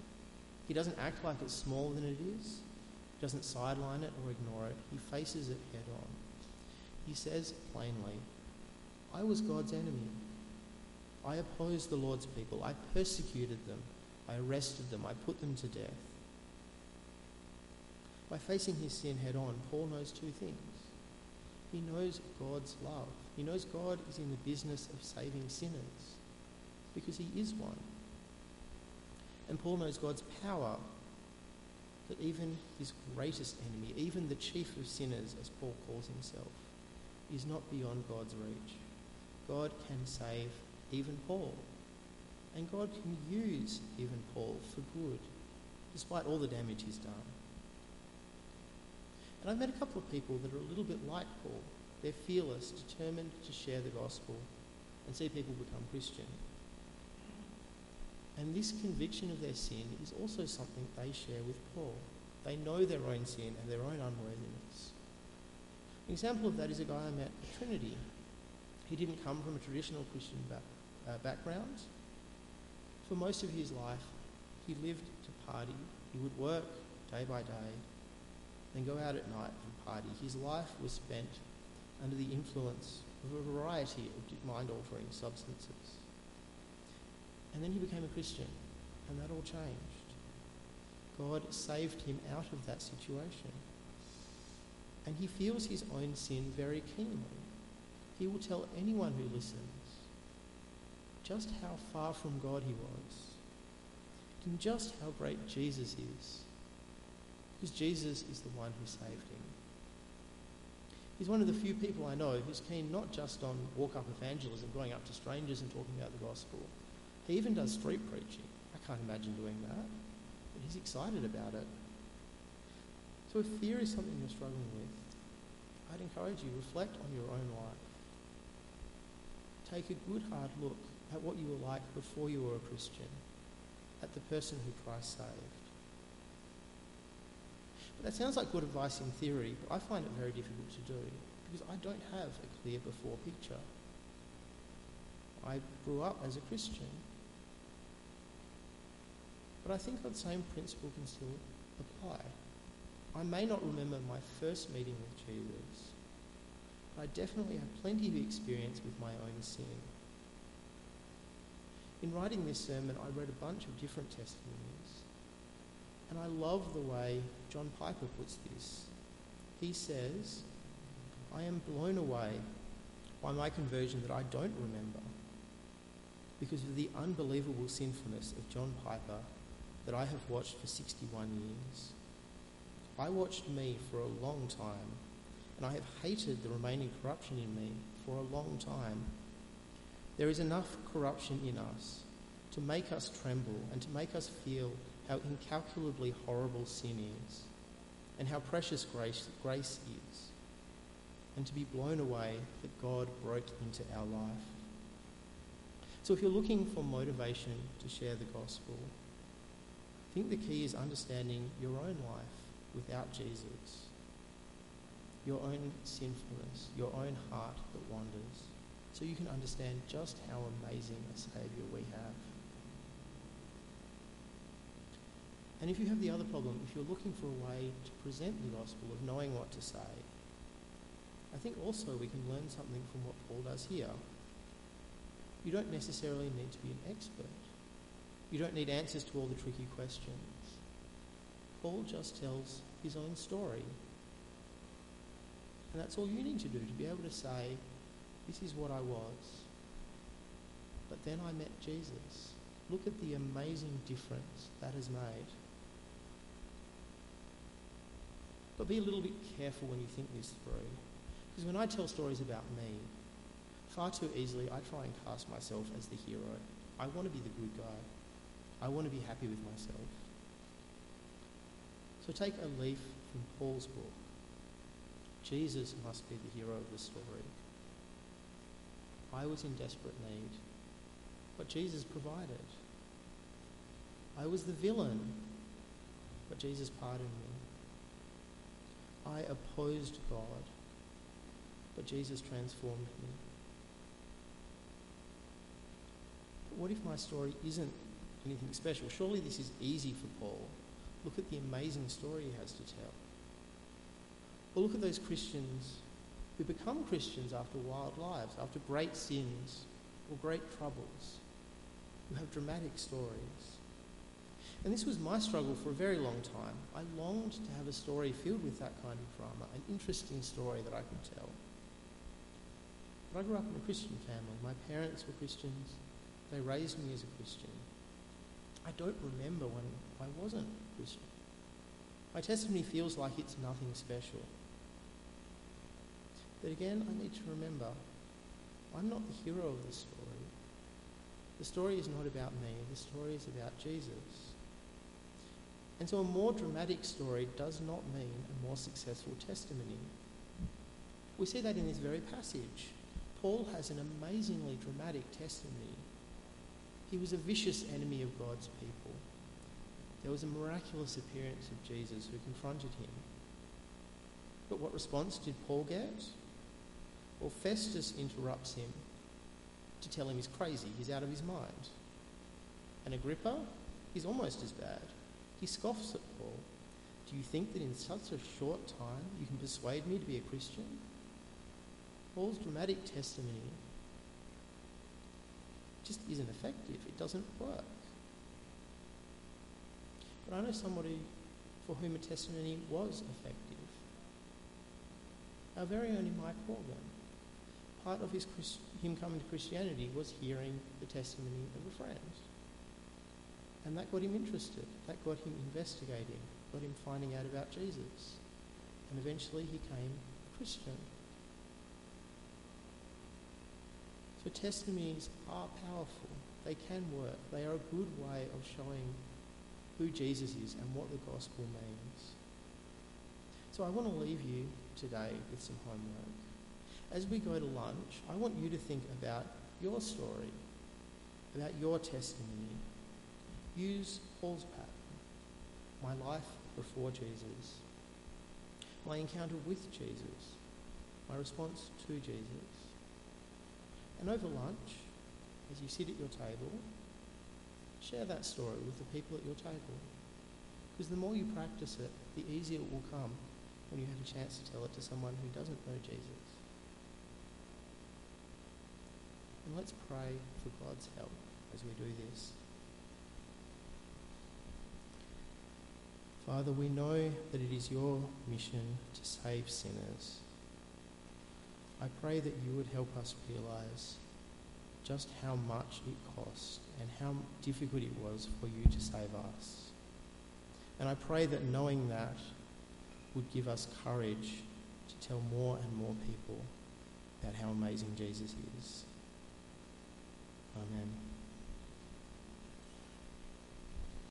he 0.67 0.73
doesn't 0.73 0.97
act 0.99 1.23
like 1.23 1.37
it's 1.41 1.53
smaller 1.53 1.95
than 1.95 2.03
it 2.03 2.17
is, 2.39 2.59
he 3.17 3.21
doesn't 3.21 3.45
sideline 3.45 4.03
it 4.03 4.11
or 4.23 4.31
ignore 4.31 4.67
it. 4.67 4.75
He 4.91 4.97
faces 4.97 5.49
it 5.49 5.57
head 5.73 5.83
on. 5.93 6.07
He 7.07 7.13
says 7.13 7.53
plainly, 7.73 8.19
I 9.13 9.23
was 9.23 9.41
God's 9.41 9.73
enemy. 9.73 10.09
I 11.25 11.35
opposed 11.35 11.89
the 11.89 11.95
Lord's 11.95 12.25
people. 12.25 12.63
I 12.63 12.73
persecuted 12.93 13.65
them. 13.67 13.81
I 14.29 14.35
arrested 14.37 14.89
them. 14.91 15.05
I 15.05 15.13
put 15.25 15.41
them 15.41 15.55
to 15.55 15.67
death. 15.67 15.89
By 18.29 18.37
facing 18.37 18.75
his 18.75 18.93
sin 18.93 19.17
head 19.17 19.35
on, 19.35 19.55
Paul 19.71 19.87
knows 19.87 20.11
two 20.11 20.31
things. 20.39 20.57
He 21.71 21.79
knows 21.79 22.21
God's 22.39 22.75
love. 22.83 23.07
He 23.35 23.43
knows 23.43 23.65
God 23.65 23.99
is 24.09 24.19
in 24.19 24.29
the 24.29 24.49
business 24.49 24.89
of 24.93 25.03
saving 25.03 25.45
sinners 25.47 26.15
because 26.97 27.17
he 27.17 27.27
is 27.39 27.53
one. 27.53 27.77
And 29.49 29.61
Paul 29.61 29.77
knows 29.77 29.97
God's 29.97 30.23
power 30.43 30.77
that 32.09 32.19
even 32.19 32.57
his 32.79 32.93
greatest 33.15 33.55
enemy, 33.69 33.93
even 33.95 34.29
the 34.29 34.35
chief 34.35 34.75
of 34.77 34.87
sinners, 34.87 35.35
as 35.39 35.49
Paul 35.61 35.75
calls 35.85 36.07
himself, 36.07 36.47
is 37.33 37.45
not 37.45 37.69
beyond 37.71 38.03
God's 38.09 38.33
reach. 38.33 38.75
God 39.47 39.71
can 39.87 40.05
save 40.05 40.49
even 40.91 41.17
Paul. 41.27 41.53
And 42.55 42.71
God 42.71 42.89
can 42.91 43.17
use 43.29 43.81
even 43.99 44.23
Paul 44.33 44.57
for 44.73 44.81
good, 44.97 45.19
despite 45.93 46.25
all 46.25 46.39
the 46.39 46.47
damage 46.47 46.83
he's 46.85 46.97
done. 46.97 47.13
And 49.41 49.51
I've 49.51 49.59
met 49.59 49.69
a 49.69 49.79
couple 49.79 50.01
of 50.01 50.11
people 50.11 50.39
that 50.39 50.51
are 50.51 50.57
a 50.57 50.69
little 50.69 50.83
bit 50.83 51.07
like 51.07 51.27
Paul. 51.43 51.61
They're 52.01 52.11
fearless, 52.25 52.71
determined 52.71 53.31
to 53.45 53.51
share 53.51 53.81
the 53.81 53.89
gospel 53.89 54.35
and 55.05 55.15
see 55.15 55.29
people 55.29 55.53
become 55.53 55.83
Christian. 55.91 56.25
And 58.37 58.53
this 58.55 58.71
conviction 58.71 59.31
of 59.31 59.41
their 59.41 59.55
sin 59.55 59.97
is 60.03 60.13
also 60.21 60.45
something 60.45 60.87
they 60.95 61.11
share 61.11 61.41
with 61.45 61.55
Paul. 61.73 61.95
They 62.45 62.55
know 62.55 62.85
their 62.85 63.01
own 63.09 63.25
sin 63.25 63.55
and 63.61 63.71
their 63.71 63.81
own 63.81 63.99
unworthiness. 63.99 64.91
An 66.07 66.13
example 66.13 66.47
of 66.47 66.57
that 66.57 66.69
is 66.69 66.79
a 66.79 66.85
guy 66.85 66.95
I 66.95 67.11
met 67.11 67.27
at 67.27 67.57
Trinity. 67.57 67.97
He 68.89 68.95
didn't 68.95 69.23
come 69.25 69.41
from 69.41 69.55
a 69.55 69.59
traditional 69.59 70.05
Christian 70.11 70.37
back, 70.49 70.61
uh, 71.09 71.17
background. 71.17 71.81
For 73.09 73.15
most 73.15 73.43
of 73.43 73.49
his 73.49 73.71
life, 73.71 74.03
he 74.65 74.75
lived 74.83 75.03
to 75.25 75.51
party. 75.51 75.75
He 76.13 76.19
would 76.19 76.37
work 76.37 76.63
day 77.11 77.25
by 77.27 77.41
day, 77.41 77.71
then 78.73 78.85
go 78.85 78.97
out 78.97 79.15
at 79.15 79.27
night 79.31 79.51
and 79.51 79.85
party. 79.85 80.09
His 80.21 80.35
life 80.35 80.69
was 80.81 80.91
spent 80.91 81.39
under 82.03 82.15
the 82.15 82.31
influence 82.31 82.99
of 83.23 83.37
a 83.37 83.51
variety 83.51 84.11
of 84.15 84.45
mind 84.45 84.69
altering 84.69 85.07
substances. 85.09 85.97
And 87.53 87.63
then 87.63 87.71
he 87.71 87.79
became 87.79 88.03
a 88.03 88.13
Christian, 88.13 88.47
and 89.09 89.19
that 89.19 89.33
all 89.33 89.41
changed. 89.41 90.07
God 91.17 91.53
saved 91.53 92.03
him 92.03 92.19
out 92.35 92.45
of 92.53 92.65
that 92.67 92.81
situation. 92.81 93.51
And 95.05 95.15
he 95.19 95.27
feels 95.27 95.65
his 95.65 95.83
own 95.95 96.15
sin 96.15 96.51
very 96.55 96.83
keenly. 96.95 97.17
He 98.19 98.27
will 98.27 98.39
tell 98.39 98.67
anyone 98.77 99.13
who 99.17 99.35
listens 99.35 99.61
just 101.23 101.51
how 101.61 101.75
far 101.91 102.13
from 102.13 102.39
God 102.39 102.63
he 102.65 102.73
was, 102.73 103.27
and 104.45 104.59
just 104.59 104.93
how 105.01 105.09
great 105.17 105.45
Jesus 105.45 105.95
is, 106.19 106.39
because 107.55 107.75
Jesus 107.75 108.23
is 108.31 108.39
the 108.39 108.49
one 108.49 108.71
who 108.79 108.85
saved 108.85 109.03
him. 109.03 109.43
He's 111.19 111.27
one 111.27 111.41
of 111.41 111.47
the 111.47 111.53
few 111.53 111.73
people 111.73 112.05
I 112.05 112.15
know 112.15 112.39
who's 112.45 112.61
keen 112.69 112.91
not 112.91 113.11
just 113.11 113.43
on 113.43 113.57
walk 113.75 113.95
up 113.95 114.05
evangelism, 114.21 114.69
going 114.73 114.93
up 114.93 115.03
to 115.05 115.13
strangers 115.13 115.61
and 115.61 115.69
talking 115.71 115.95
about 115.97 116.17
the 116.17 116.25
gospel. 116.25 116.59
He 117.27 117.33
even 117.33 117.53
does 117.53 117.73
street 117.73 117.99
preaching. 118.09 118.47
I 118.73 118.87
can't 118.87 118.99
imagine 119.07 119.35
doing 119.35 119.57
that, 119.67 119.85
but 120.53 120.63
he's 120.65 120.77
excited 120.77 121.25
about 121.25 121.53
it. 121.53 121.67
So 123.33 123.39
if 123.39 123.45
fear 123.59 123.79
is 123.79 123.91
something 123.91 124.15
you're 124.19 124.29
struggling 124.29 124.71
with, 124.79 124.89
I'd 125.93 126.01
encourage 126.01 126.41
you 126.43 126.49
to 126.49 126.55
reflect 126.55 126.95
on 126.95 127.13
your 127.13 127.29
own 127.29 127.47
life. 127.51 127.83
Take 129.69 129.89
a 129.89 130.09
good 130.09 130.23
hard 130.31 130.49
look 130.61 130.77
at 131.13 131.21
what 131.21 131.37
you 131.37 131.47
were 131.47 131.67
like 131.67 131.81
before 131.93 132.29
you 132.29 132.41
were 132.41 132.55
a 132.55 132.59
Christian, 132.59 133.11
at 134.01 134.13
the 134.13 134.21
person 134.21 134.57
who 134.65 134.71
Christ 134.89 135.17
saved. 135.17 135.67
But 137.97 138.05
that 138.05 138.17
sounds 138.17 138.37
like 138.37 138.51
good 138.51 138.63
advice 138.63 139.01
in 139.01 139.11
theory, 139.11 139.55
but 139.67 139.75
I 139.75 139.79
find 139.79 140.05
it 140.05 140.11
very 140.17 140.31
difficult 140.31 140.69
to 140.71 140.93
do 140.93 140.99
because 141.51 141.67
I 141.69 141.75
don't 141.83 142.01
have 142.11 142.29
a 142.29 142.47
clear 142.61 142.79
before 142.79 143.17
picture. 143.25 143.59
I 145.45 145.59
grew 145.85 146.01
up 146.01 146.19
as 146.25 146.37
a 146.37 146.41
Christian. 146.41 146.87
But 149.67 149.73
I 149.73 149.77
think 149.77 150.01
that 150.03 150.15
same 150.15 150.43
principle 150.53 150.91
can 150.95 151.05
still 151.05 151.35
apply. 151.77 152.19
I 153.13 153.23
may 153.23 153.45
not 153.45 153.65
remember 153.65 153.97
my 154.07 154.19
first 154.39 154.71
meeting 154.73 154.95
with 155.01 155.27
Jesus, 155.27 155.91
but 156.95 157.03
I 157.03 157.05
definitely 157.07 157.55
have 157.55 157.81
plenty 157.81 158.07
of 158.07 158.15
experience 158.15 158.79
with 158.85 158.97
my 159.01 159.09
own 159.11 159.41
sin. 159.41 159.65
In 162.01 162.13
writing 162.13 162.45
this 162.45 162.59
sermon, 162.59 162.95
I 163.03 163.19
read 163.19 163.27
a 163.27 163.43
bunch 163.43 163.65
of 163.65 163.77
different 163.81 164.09
testimonies, 164.09 165.03
and 166.09 166.17
I 166.17 166.27
love 166.27 166.73
the 166.73 166.79
way 166.79 167.21
John 167.49 167.69
Piper 167.77 168.05
puts 168.17 168.37
this. 168.53 168.85
He 169.59 169.73
says, 169.73 170.43
I 171.35 171.41
am 171.43 171.61
blown 171.67 171.97
away 171.97 172.29
by 173.21 173.33
my 173.33 173.49
conversion 173.49 174.01
that 174.07 174.13
I 174.13 174.23
don't 174.31 174.53
remember 174.61 175.01
because 176.39 176.63
of 176.63 176.77
the 176.77 176.89
unbelievable 176.95 177.67
sinfulness 177.67 178.31
of 178.31 178.47
John 178.47 178.73
Piper 178.85 179.19
that 179.87 179.95
I 179.95 180.05
have 180.05 180.29
watched 180.29 180.59
for 180.59 180.67
61 180.67 181.29
years. 181.29 181.91
I 182.99 183.09
watched 183.09 183.47
me 183.47 183.77
for 183.89 183.99
a 183.99 184.25
long 184.25 184.47
time, 184.49 184.91
and 185.55 185.65
I 185.65 185.71
have 185.71 185.83
hated 186.03 186.43
the 186.43 186.49
remaining 186.49 186.91
corruption 187.01 187.37
in 187.37 187.55
me 187.55 187.71
for 188.05 188.17
a 188.17 188.35
long 188.35 188.59
time. 188.59 189.05
There 190.17 190.29
is 190.29 190.39
enough 190.39 190.75
corruption 190.91 191.39
in 191.47 191.57
us 191.57 192.01
to 192.51 192.59
make 192.59 192.91
us 192.91 193.09
tremble 193.21 193.59
and 193.71 193.81
to 193.81 193.89
make 193.91 194.13
us 194.13 194.29
feel 194.43 194.71
how 195.07 195.21
incalculably 195.29 196.13
horrible 196.25 196.65
sin 196.65 196.99
is 197.25 197.41
and 198.19 198.27
how 198.27 198.39
precious 198.39 198.83
grace, 198.83 199.27
grace 199.41 199.79
is, 200.11 200.19
and 201.37 201.45
to 201.45 201.53
be 201.53 201.63
blown 201.63 202.01
away 202.01 202.35
that 202.61 202.81
God 202.81 203.07
broke 203.23 203.47
into 203.63 203.83
our 203.95 204.05
life. 204.05 204.47
So, 206.03 206.13
if 206.13 206.21
you're 206.21 206.31
looking 206.31 206.65
for 206.65 206.83
motivation 206.83 207.53
to 207.79 207.87
share 207.87 208.15
the 208.15 208.25
gospel, 208.25 208.75
think 210.17 210.29
the 210.31 210.47
key 210.47 210.65
is 210.65 210.73
understanding 210.73 211.51
your 211.61 211.77
own 211.77 211.95
life 212.09 212.37
without 212.73 213.11
Jesus, 213.11 213.85
your 215.27 215.39
own 215.41 215.71
sinfulness, 215.83 216.69
your 216.75 216.91
own 216.95 217.15
heart 217.29 217.55
that 217.73 217.93
wanders, 217.93 218.49
so 218.93 219.05
you 219.05 219.15
can 219.15 219.27
understand 219.27 219.79
just 219.87 220.17
how 220.27 220.41
amazing 220.63 220.97
a 221.13 221.17
Saviour 221.17 221.67
we 221.71 221.81
have. 221.91 222.17
And 225.61 225.69
if 225.69 225.77
you 225.77 225.85
have 225.85 226.01
the 226.01 226.09
other 226.09 226.23
problem, 226.23 226.59
if 226.67 226.75
you're 226.75 226.89
looking 226.89 227.13
for 227.13 227.27
a 227.27 227.51
way 227.51 227.69
to 227.85 227.91
present 228.01 228.33
the 228.41 228.57
gospel 228.57 228.89
of 228.91 229.01
knowing 229.03 229.37
what 229.37 229.51
to 229.51 229.61
say, 229.61 229.93
I 231.35 231.37
think 231.37 231.57
also 231.63 231.95
we 231.95 232.07
can 232.07 232.23
learn 232.27 232.49
something 232.49 232.81
from 232.91 233.05
what 233.05 233.15
Paul 233.27 233.41
does 233.51 233.67
here. 233.69 233.93
You 235.45 235.51
don't 235.51 235.71
necessarily 235.71 236.31
need 236.35 236.51
to 236.53 236.57
be 236.59 236.69
an 236.69 236.79
expert. 236.89 237.46
You 238.31 238.39
don't 238.39 238.53
need 238.53 238.69
answers 238.69 239.03
to 239.05 239.17
all 239.17 239.27
the 239.27 239.35
tricky 239.35 239.67
questions. 239.75 240.15
Paul 241.61 241.83
just 241.87 242.21
tells 242.21 242.61
his 242.83 242.95
own 242.95 243.15
story. 243.15 243.63
And 245.73 245.81
that's 245.81 245.97
all 245.97 246.07
you 246.07 246.23
need 246.23 246.39
to 246.39 246.47
do 246.47 246.59
to 246.59 246.73
be 246.73 246.85
able 246.85 247.03
to 247.03 247.11
say, 247.11 247.57
This 248.27 248.41
is 248.41 248.53
what 248.53 248.71
I 248.71 248.79
was. 248.79 249.43
But 250.89 251.03
then 251.03 251.19
I 251.27 251.31
met 251.33 251.51
Jesus. 251.59 252.33
Look 252.69 252.85
at 252.85 252.99
the 253.01 253.13
amazing 253.13 253.79
difference 253.85 254.49
that 254.61 254.73
has 254.73 254.89
made. 254.89 255.27
But 258.57 258.67
be 258.67 258.77
a 258.79 258.81
little 258.81 259.01
bit 259.01 259.13
careful 259.37 259.67
when 259.67 259.79
you 259.79 259.87
think 259.95 260.07
this 260.15 260.33
through. 260.43 260.67
Because 261.31 261.45
when 261.45 261.55
I 261.55 261.65
tell 261.65 261.87
stories 261.87 262.21
about 262.21 262.43
me, 262.57 262.73
far 263.69 263.91
too 263.91 264.09
easily 264.15 264.45
I 264.45 264.59
try 264.69 264.83
and 264.83 264.93
cast 265.05 265.29
myself 265.29 265.65
as 265.77 265.85
the 265.85 265.95
hero. 265.95 266.21
I 266.79 266.87
want 266.87 267.03
to 267.03 267.09
be 267.09 267.19
the 267.19 267.29
good 267.39 267.55
guy. 267.57 267.96
I 268.61 268.67
want 268.67 268.85
to 268.85 268.91
be 268.91 269.03
happy 269.07 269.27
with 269.27 269.39
myself. 269.51 269.87
So 272.05 272.13
take 272.13 272.33
a 272.41 272.61
leaf 272.61 272.79
from 273.11 273.21
Paul's 273.37 273.67
book. 273.67 273.91
Jesus 275.23 275.75
must 275.85 276.09
be 276.09 276.15
the 276.15 276.39
hero 276.39 276.55
of 276.55 276.71
the 276.71 276.77
story. 276.77 277.25
I 279.13 279.25
was 279.25 279.43
in 279.43 279.53
desperate 279.55 279.95
need, 280.09 280.29
but 281.37 281.47
Jesus 281.47 281.83
provided. 281.83 282.45
I 284.19 284.25
was 284.25 284.43
the 284.43 284.53
villain, 284.53 285.13
but 286.29 286.39
Jesus 286.39 286.69
pardoned 286.69 287.01
me. 287.01 287.37
I 289.05 289.19
opposed 289.31 289.99
God, 290.09 290.43
but 291.75 291.85
Jesus 291.85 292.21
transformed 292.21 292.87
me. 293.01 293.09
But 296.49 296.57
what 296.57 296.71
if 296.71 296.83
my 296.83 296.95
story 296.95 297.33
isn't 297.45 297.71
anything 298.27 298.49
special? 298.51 298.89
Surely 298.89 299.19
this 299.19 299.39
is 299.39 299.51
easy 299.61 299.93
for 299.93 300.07
Paul. 300.19 300.41
Look 301.03 301.17
at 301.17 301.29
the 301.29 301.37
amazing 301.37 301.87
story 301.87 302.23
he 302.23 302.39
has 302.39 302.51
to 302.51 302.63
tell. 302.63 302.93
Or 304.55 304.63
look 304.63 304.73
at 304.73 304.81
those 304.81 304.99
Christians 304.99 305.79
who 306.37 306.43
become 306.43 306.83
Christians 306.85 307.33
after 307.33 307.57
wild 307.59 307.97
lives, 307.97 308.35
after 308.41 308.59
great 308.67 308.95
sins 308.95 309.65
or 310.11 310.17
great 310.17 310.41
troubles, 310.57 311.19
who 312.09 312.15
have 312.15 312.31
dramatic 312.31 312.71
stories. 312.75 313.57
And 314.63 314.73
this 314.73 314.85
was 314.85 314.99
my 314.99 315.19
struggle 315.19 315.55
for 315.63 315.69
a 315.69 315.73
very 315.73 315.97
long 315.97 316.19
time. 316.21 316.55
I 316.75 316.81
longed 316.99 317.33
to 317.33 317.51
have 317.57 317.67
a 317.67 317.73
story 317.73 318.11
filled 318.11 318.43
with 318.43 318.59
that 318.59 318.73
kind 318.83 318.97
of 318.97 319.17
drama, 319.17 319.45
an 319.55 319.61
interesting 319.69 320.21
story 320.21 320.61
that 320.63 320.73
I 320.73 320.81
could 320.81 321.15
tell. 321.15 321.29
But 323.13 323.19
I 323.19 323.23
grew 323.23 323.35
up 323.35 323.45
in 323.49 323.55
a 323.55 323.65
Christian 323.65 323.97
family. 324.05 324.37
My 324.43 324.53
parents 324.67 325.05
were 325.07 325.13
Christians. 325.13 325.73
They 326.31 326.39
raised 326.41 326.77
me 326.79 326.93
as 326.93 327.03
a 327.03 327.07
Christian. 327.17 327.49
I 328.67 328.71
don't 328.77 328.97
remember 329.01 329.45
when 329.47 329.63
I 330.01 330.05
wasn't 330.21 330.47
Christian. 330.75 331.01
My 332.13 332.21
testimony 332.21 332.63
feels 332.63 332.97
like 332.97 333.17
it's 333.17 333.37
nothing 333.41 333.69
special. 333.73 334.21
But 336.41 336.51
again, 336.51 336.85
I 336.87 337.01
need 337.01 337.13
to 337.13 337.21
remember 337.29 337.67
I'm 338.75 338.89
not 338.89 339.01
the 339.07 339.23
hero 339.23 339.47
of 339.47 339.65
the 339.65 339.73
story. 339.73 339.95
The 341.39 341.45
story 341.45 341.79
is 341.79 341.87
not 341.87 342.05
about 342.05 342.33
me, 342.33 342.53
the 342.69 342.75
story 342.75 343.15
is 343.15 343.27
about 343.27 343.57
Jesus. 343.57 344.33
And 345.79 345.87
so 345.87 345.99
a 345.99 346.03
more 346.03 346.33
dramatic 346.33 346.83
story 346.83 347.27
does 347.37 347.61
not 347.61 347.81
mean 347.95 348.13
a 348.29 348.47
more 348.47 348.57
successful 348.57 349.13
testimony. 349.25 349.77
We 351.17 351.25
see 351.25 351.41
that 351.41 351.55
in 351.55 351.67
this 351.67 351.77
very 351.77 351.99
passage. 351.99 352.69
Paul 353.21 353.47
has 353.55 353.69
an 353.69 353.79
amazingly 353.79 354.57
dramatic 354.61 355.09
testimony. 355.17 355.75
He 356.89 356.97
was 356.97 357.13
a 357.13 357.17
vicious 357.17 357.65
enemy 357.73 358.01
of 358.01 358.17
God's 358.17 358.47
people. 358.59 358.91
There 360.03 360.11
was 360.11 360.23
a 360.23 360.27
miraculous 360.27 360.97
appearance 360.97 361.49
of 361.49 361.63
Jesus 361.67 362.07
who 362.09 362.17
confronted 362.19 362.69
him. 362.79 362.89
But 364.49 364.59
what 364.59 364.73
response 364.73 365.17
did 365.17 365.35
Paul 365.47 365.65
get? 365.67 366.03
Well, 367.19 367.29
Festus 367.29 367.93
interrupts 367.99 368.53
him 368.53 368.71
to 369.81 369.89
tell 369.89 370.07
him 370.09 370.15
he's 370.15 370.27
crazy, 370.27 370.69
he's 370.77 370.89
out 370.89 371.03
of 371.03 371.09
his 371.09 371.23
mind. 371.23 371.69
And 372.85 372.93
Agrippa, 372.93 373.35
he's 373.93 374.05
almost 374.05 374.43
as 374.43 374.51
bad. 374.51 374.79
He 375.41 375.45
scoffs 375.45 375.93
at 375.93 376.01
Paul. 376.17 376.33
Do 377.09 377.17
you 377.17 377.23
think 377.23 377.53
that 377.53 377.61
in 377.61 377.75
such 377.75 378.11
a 378.11 378.39
short 378.39 378.65
time 378.67 379.03
you 379.19 379.27
can 379.27 379.37
persuade 379.37 379.85
me 379.87 379.97
to 379.97 380.05
be 380.05 380.17
a 380.17 380.21
Christian? 380.21 380.65
Paul's 382.15 382.37
dramatic 382.37 382.83
testimony 382.93 383.51
just 385.87 386.01
isn't 386.11 386.29
effective. 386.29 386.75
It 386.87 386.97
doesn't 386.97 387.25
work. 387.39 387.63
But 390.27 390.37
I 390.37 390.41
know 390.41 390.51
somebody 390.51 390.99
for 391.65 391.75
whom 391.75 391.95
a 391.95 391.99
testimony 391.99 392.57
was 392.69 393.03
effective. 393.17 393.57
Our 395.57 395.65
very 395.65 395.89
own 395.89 396.13
Mike 396.21 396.35
Horgan. 396.45 396.83
Part 397.83 398.03
of 398.03 398.11
his 398.11 398.27
him 398.81 398.97
coming 398.97 399.19
to 399.19 399.25
Christianity 399.27 399.89
was 399.95 400.13
hearing 400.19 400.59
the 400.81 400.85
testimony 400.85 401.47
of 401.55 401.73
a 401.73 401.77
friend. 401.77 401.99
And 403.65 403.77
that 403.77 403.91
got 403.91 404.01
him 404.01 404.15
interested. 404.15 404.65
That 404.87 405.03
got 405.05 405.17
him 405.19 405.33
investigating, 405.47 406.19
got 406.53 406.61
him 406.61 406.73
finding 406.85 407.15
out 407.15 407.25
about 407.25 407.49
Jesus. 407.51 408.19
And 408.91 408.99
eventually 408.99 409.43
he 409.43 409.57
became 409.57 409.91
a 409.91 410.37
Christian. 410.37 410.77
Testimonies 414.29 415.09
are 415.29 415.47
powerful. 415.65 416.09
They 416.45 416.55
can 416.67 416.85
work. 416.91 417.17
They 417.31 417.43
are 417.43 417.53
a 417.53 417.75
good 417.75 417.87
way 417.99 418.23
of 418.33 418.45
showing 418.55 418.93
who 419.77 419.89
Jesus 419.89 420.35
is 420.43 420.55
and 420.55 420.75
what 420.75 420.89
the 420.91 420.97
gospel 421.11 421.45
means. 421.45 422.11
So 423.51 423.63
I 423.63 423.69
want 423.69 423.87
to 423.87 423.93
leave 423.93 424.21
you 424.21 424.47
today 424.75 425.11
with 425.31 425.41
some 425.41 425.55
homework. 425.65 426.13
As 426.91 427.05
we 427.07 427.19
go 427.19 427.39
to 427.39 427.45
lunch, 427.45 428.01
I 428.09 428.15
want 428.15 428.35
you 428.41 428.49
to 428.49 428.57
think 428.57 428.83
about 429.01 429.25
your 429.61 429.81
story, 429.81 430.31
about 431.35 431.51
your 431.59 431.79
testimony. 431.79 432.55
Use 433.55 433.99
Paul's 434.21 434.43
pattern 434.43 434.67
my 435.83 435.93
life 436.05 436.25
before 436.55 436.91
Jesus, 436.91 437.61
my 438.85 438.97
encounter 438.97 439.35
with 439.45 439.71
Jesus, 439.71 440.35
my 441.09 441.15
response 441.15 441.69
to 441.87 441.93
Jesus. 441.99 442.56
And 443.99 444.09
over 444.09 444.27
lunch, 444.27 444.77
as 445.51 445.61
you 445.61 445.67
sit 445.67 445.89
at 445.89 445.97
your 445.99 446.09
table, 446.09 446.51
share 447.79 448.05
that 448.05 448.25
story 448.25 448.57
with 448.65 448.77
the 448.77 448.85
people 448.85 449.17
at 449.17 449.25
your 449.25 449.35
table. 449.35 449.77
Because 450.75 450.89
the 450.89 450.97
more 450.97 451.15
you 451.15 451.25
practice 451.35 451.77
it, 451.79 451.89
the 452.15 452.23
easier 452.31 452.59
it 452.59 452.71
will 452.71 452.83
come 452.91 453.11
when 453.71 453.81
you 453.81 453.87
have 453.87 453.99
a 454.01 454.13
chance 454.13 454.37
to 454.37 454.51
tell 454.51 454.63
it 454.65 454.73
to 454.73 454.81
someone 454.81 455.15
who 455.21 455.29
doesn't 455.39 455.57
know 455.67 455.73
Jesus. 455.81 456.27
And 459.45 459.55
let's 459.55 459.73
pray 459.87 460.13
for 460.43 460.49
God's 460.63 460.89
help 460.97 461.11
as 461.53 461.63
we 461.63 461.71
do 461.71 461.91
this. 462.09 462.33
Father, 466.25 466.51
we 466.51 466.67
know 466.67 467.09
that 467.31 467.41
it 467.41 467.55
is 467.55 467.71
your 467.71 468.01
mission 468.29 468.77
to 468.93 468.99
save 469.01 469.49
sinners. 469.49 470.19
I 471.81 471.87
pray 472.01 472.19
that 472.19 472.33
you 472.45 472.53
would 472.55 472.67
help 472.73 472.89
us 472.97 473.15
realize 473.29 473.95
just 474.83 475.09
how 475.23 475.35
much 475.35 475.81
it 475.87 475.95
cost 476.15 476.61
and 476.79 476.89
how 476.99 477.15
difficult 477.41 477.83
it 477.83 477.91
was 478.01 478.27
for 478.39 478.47
you 478.47 478.63
to 478.71 478.79
save 478.79 479.13
us. 479.35 479.71
And 480.79 480.87
I 480.87 480.95
pray 480.95 481.25
that 481.25 481.43
knowing 481.43 481.89
that 481.89 482.17
would 483.13 483.29
give 483.31 483.47
us 483.47 483.67
courage 483.83 484.43
to 484.87 485.07
tell 485.07 485.21
more 485.31 485.57
and 485.57 485.75
more 485.75 485.95
people 486.05 486.39
about 487.21 487.35
how 487.35 487.49
amazing 487.49 487.93
Jesus 487.95 488.35
is. 488.57 488.83
Amen. 490.55 491.06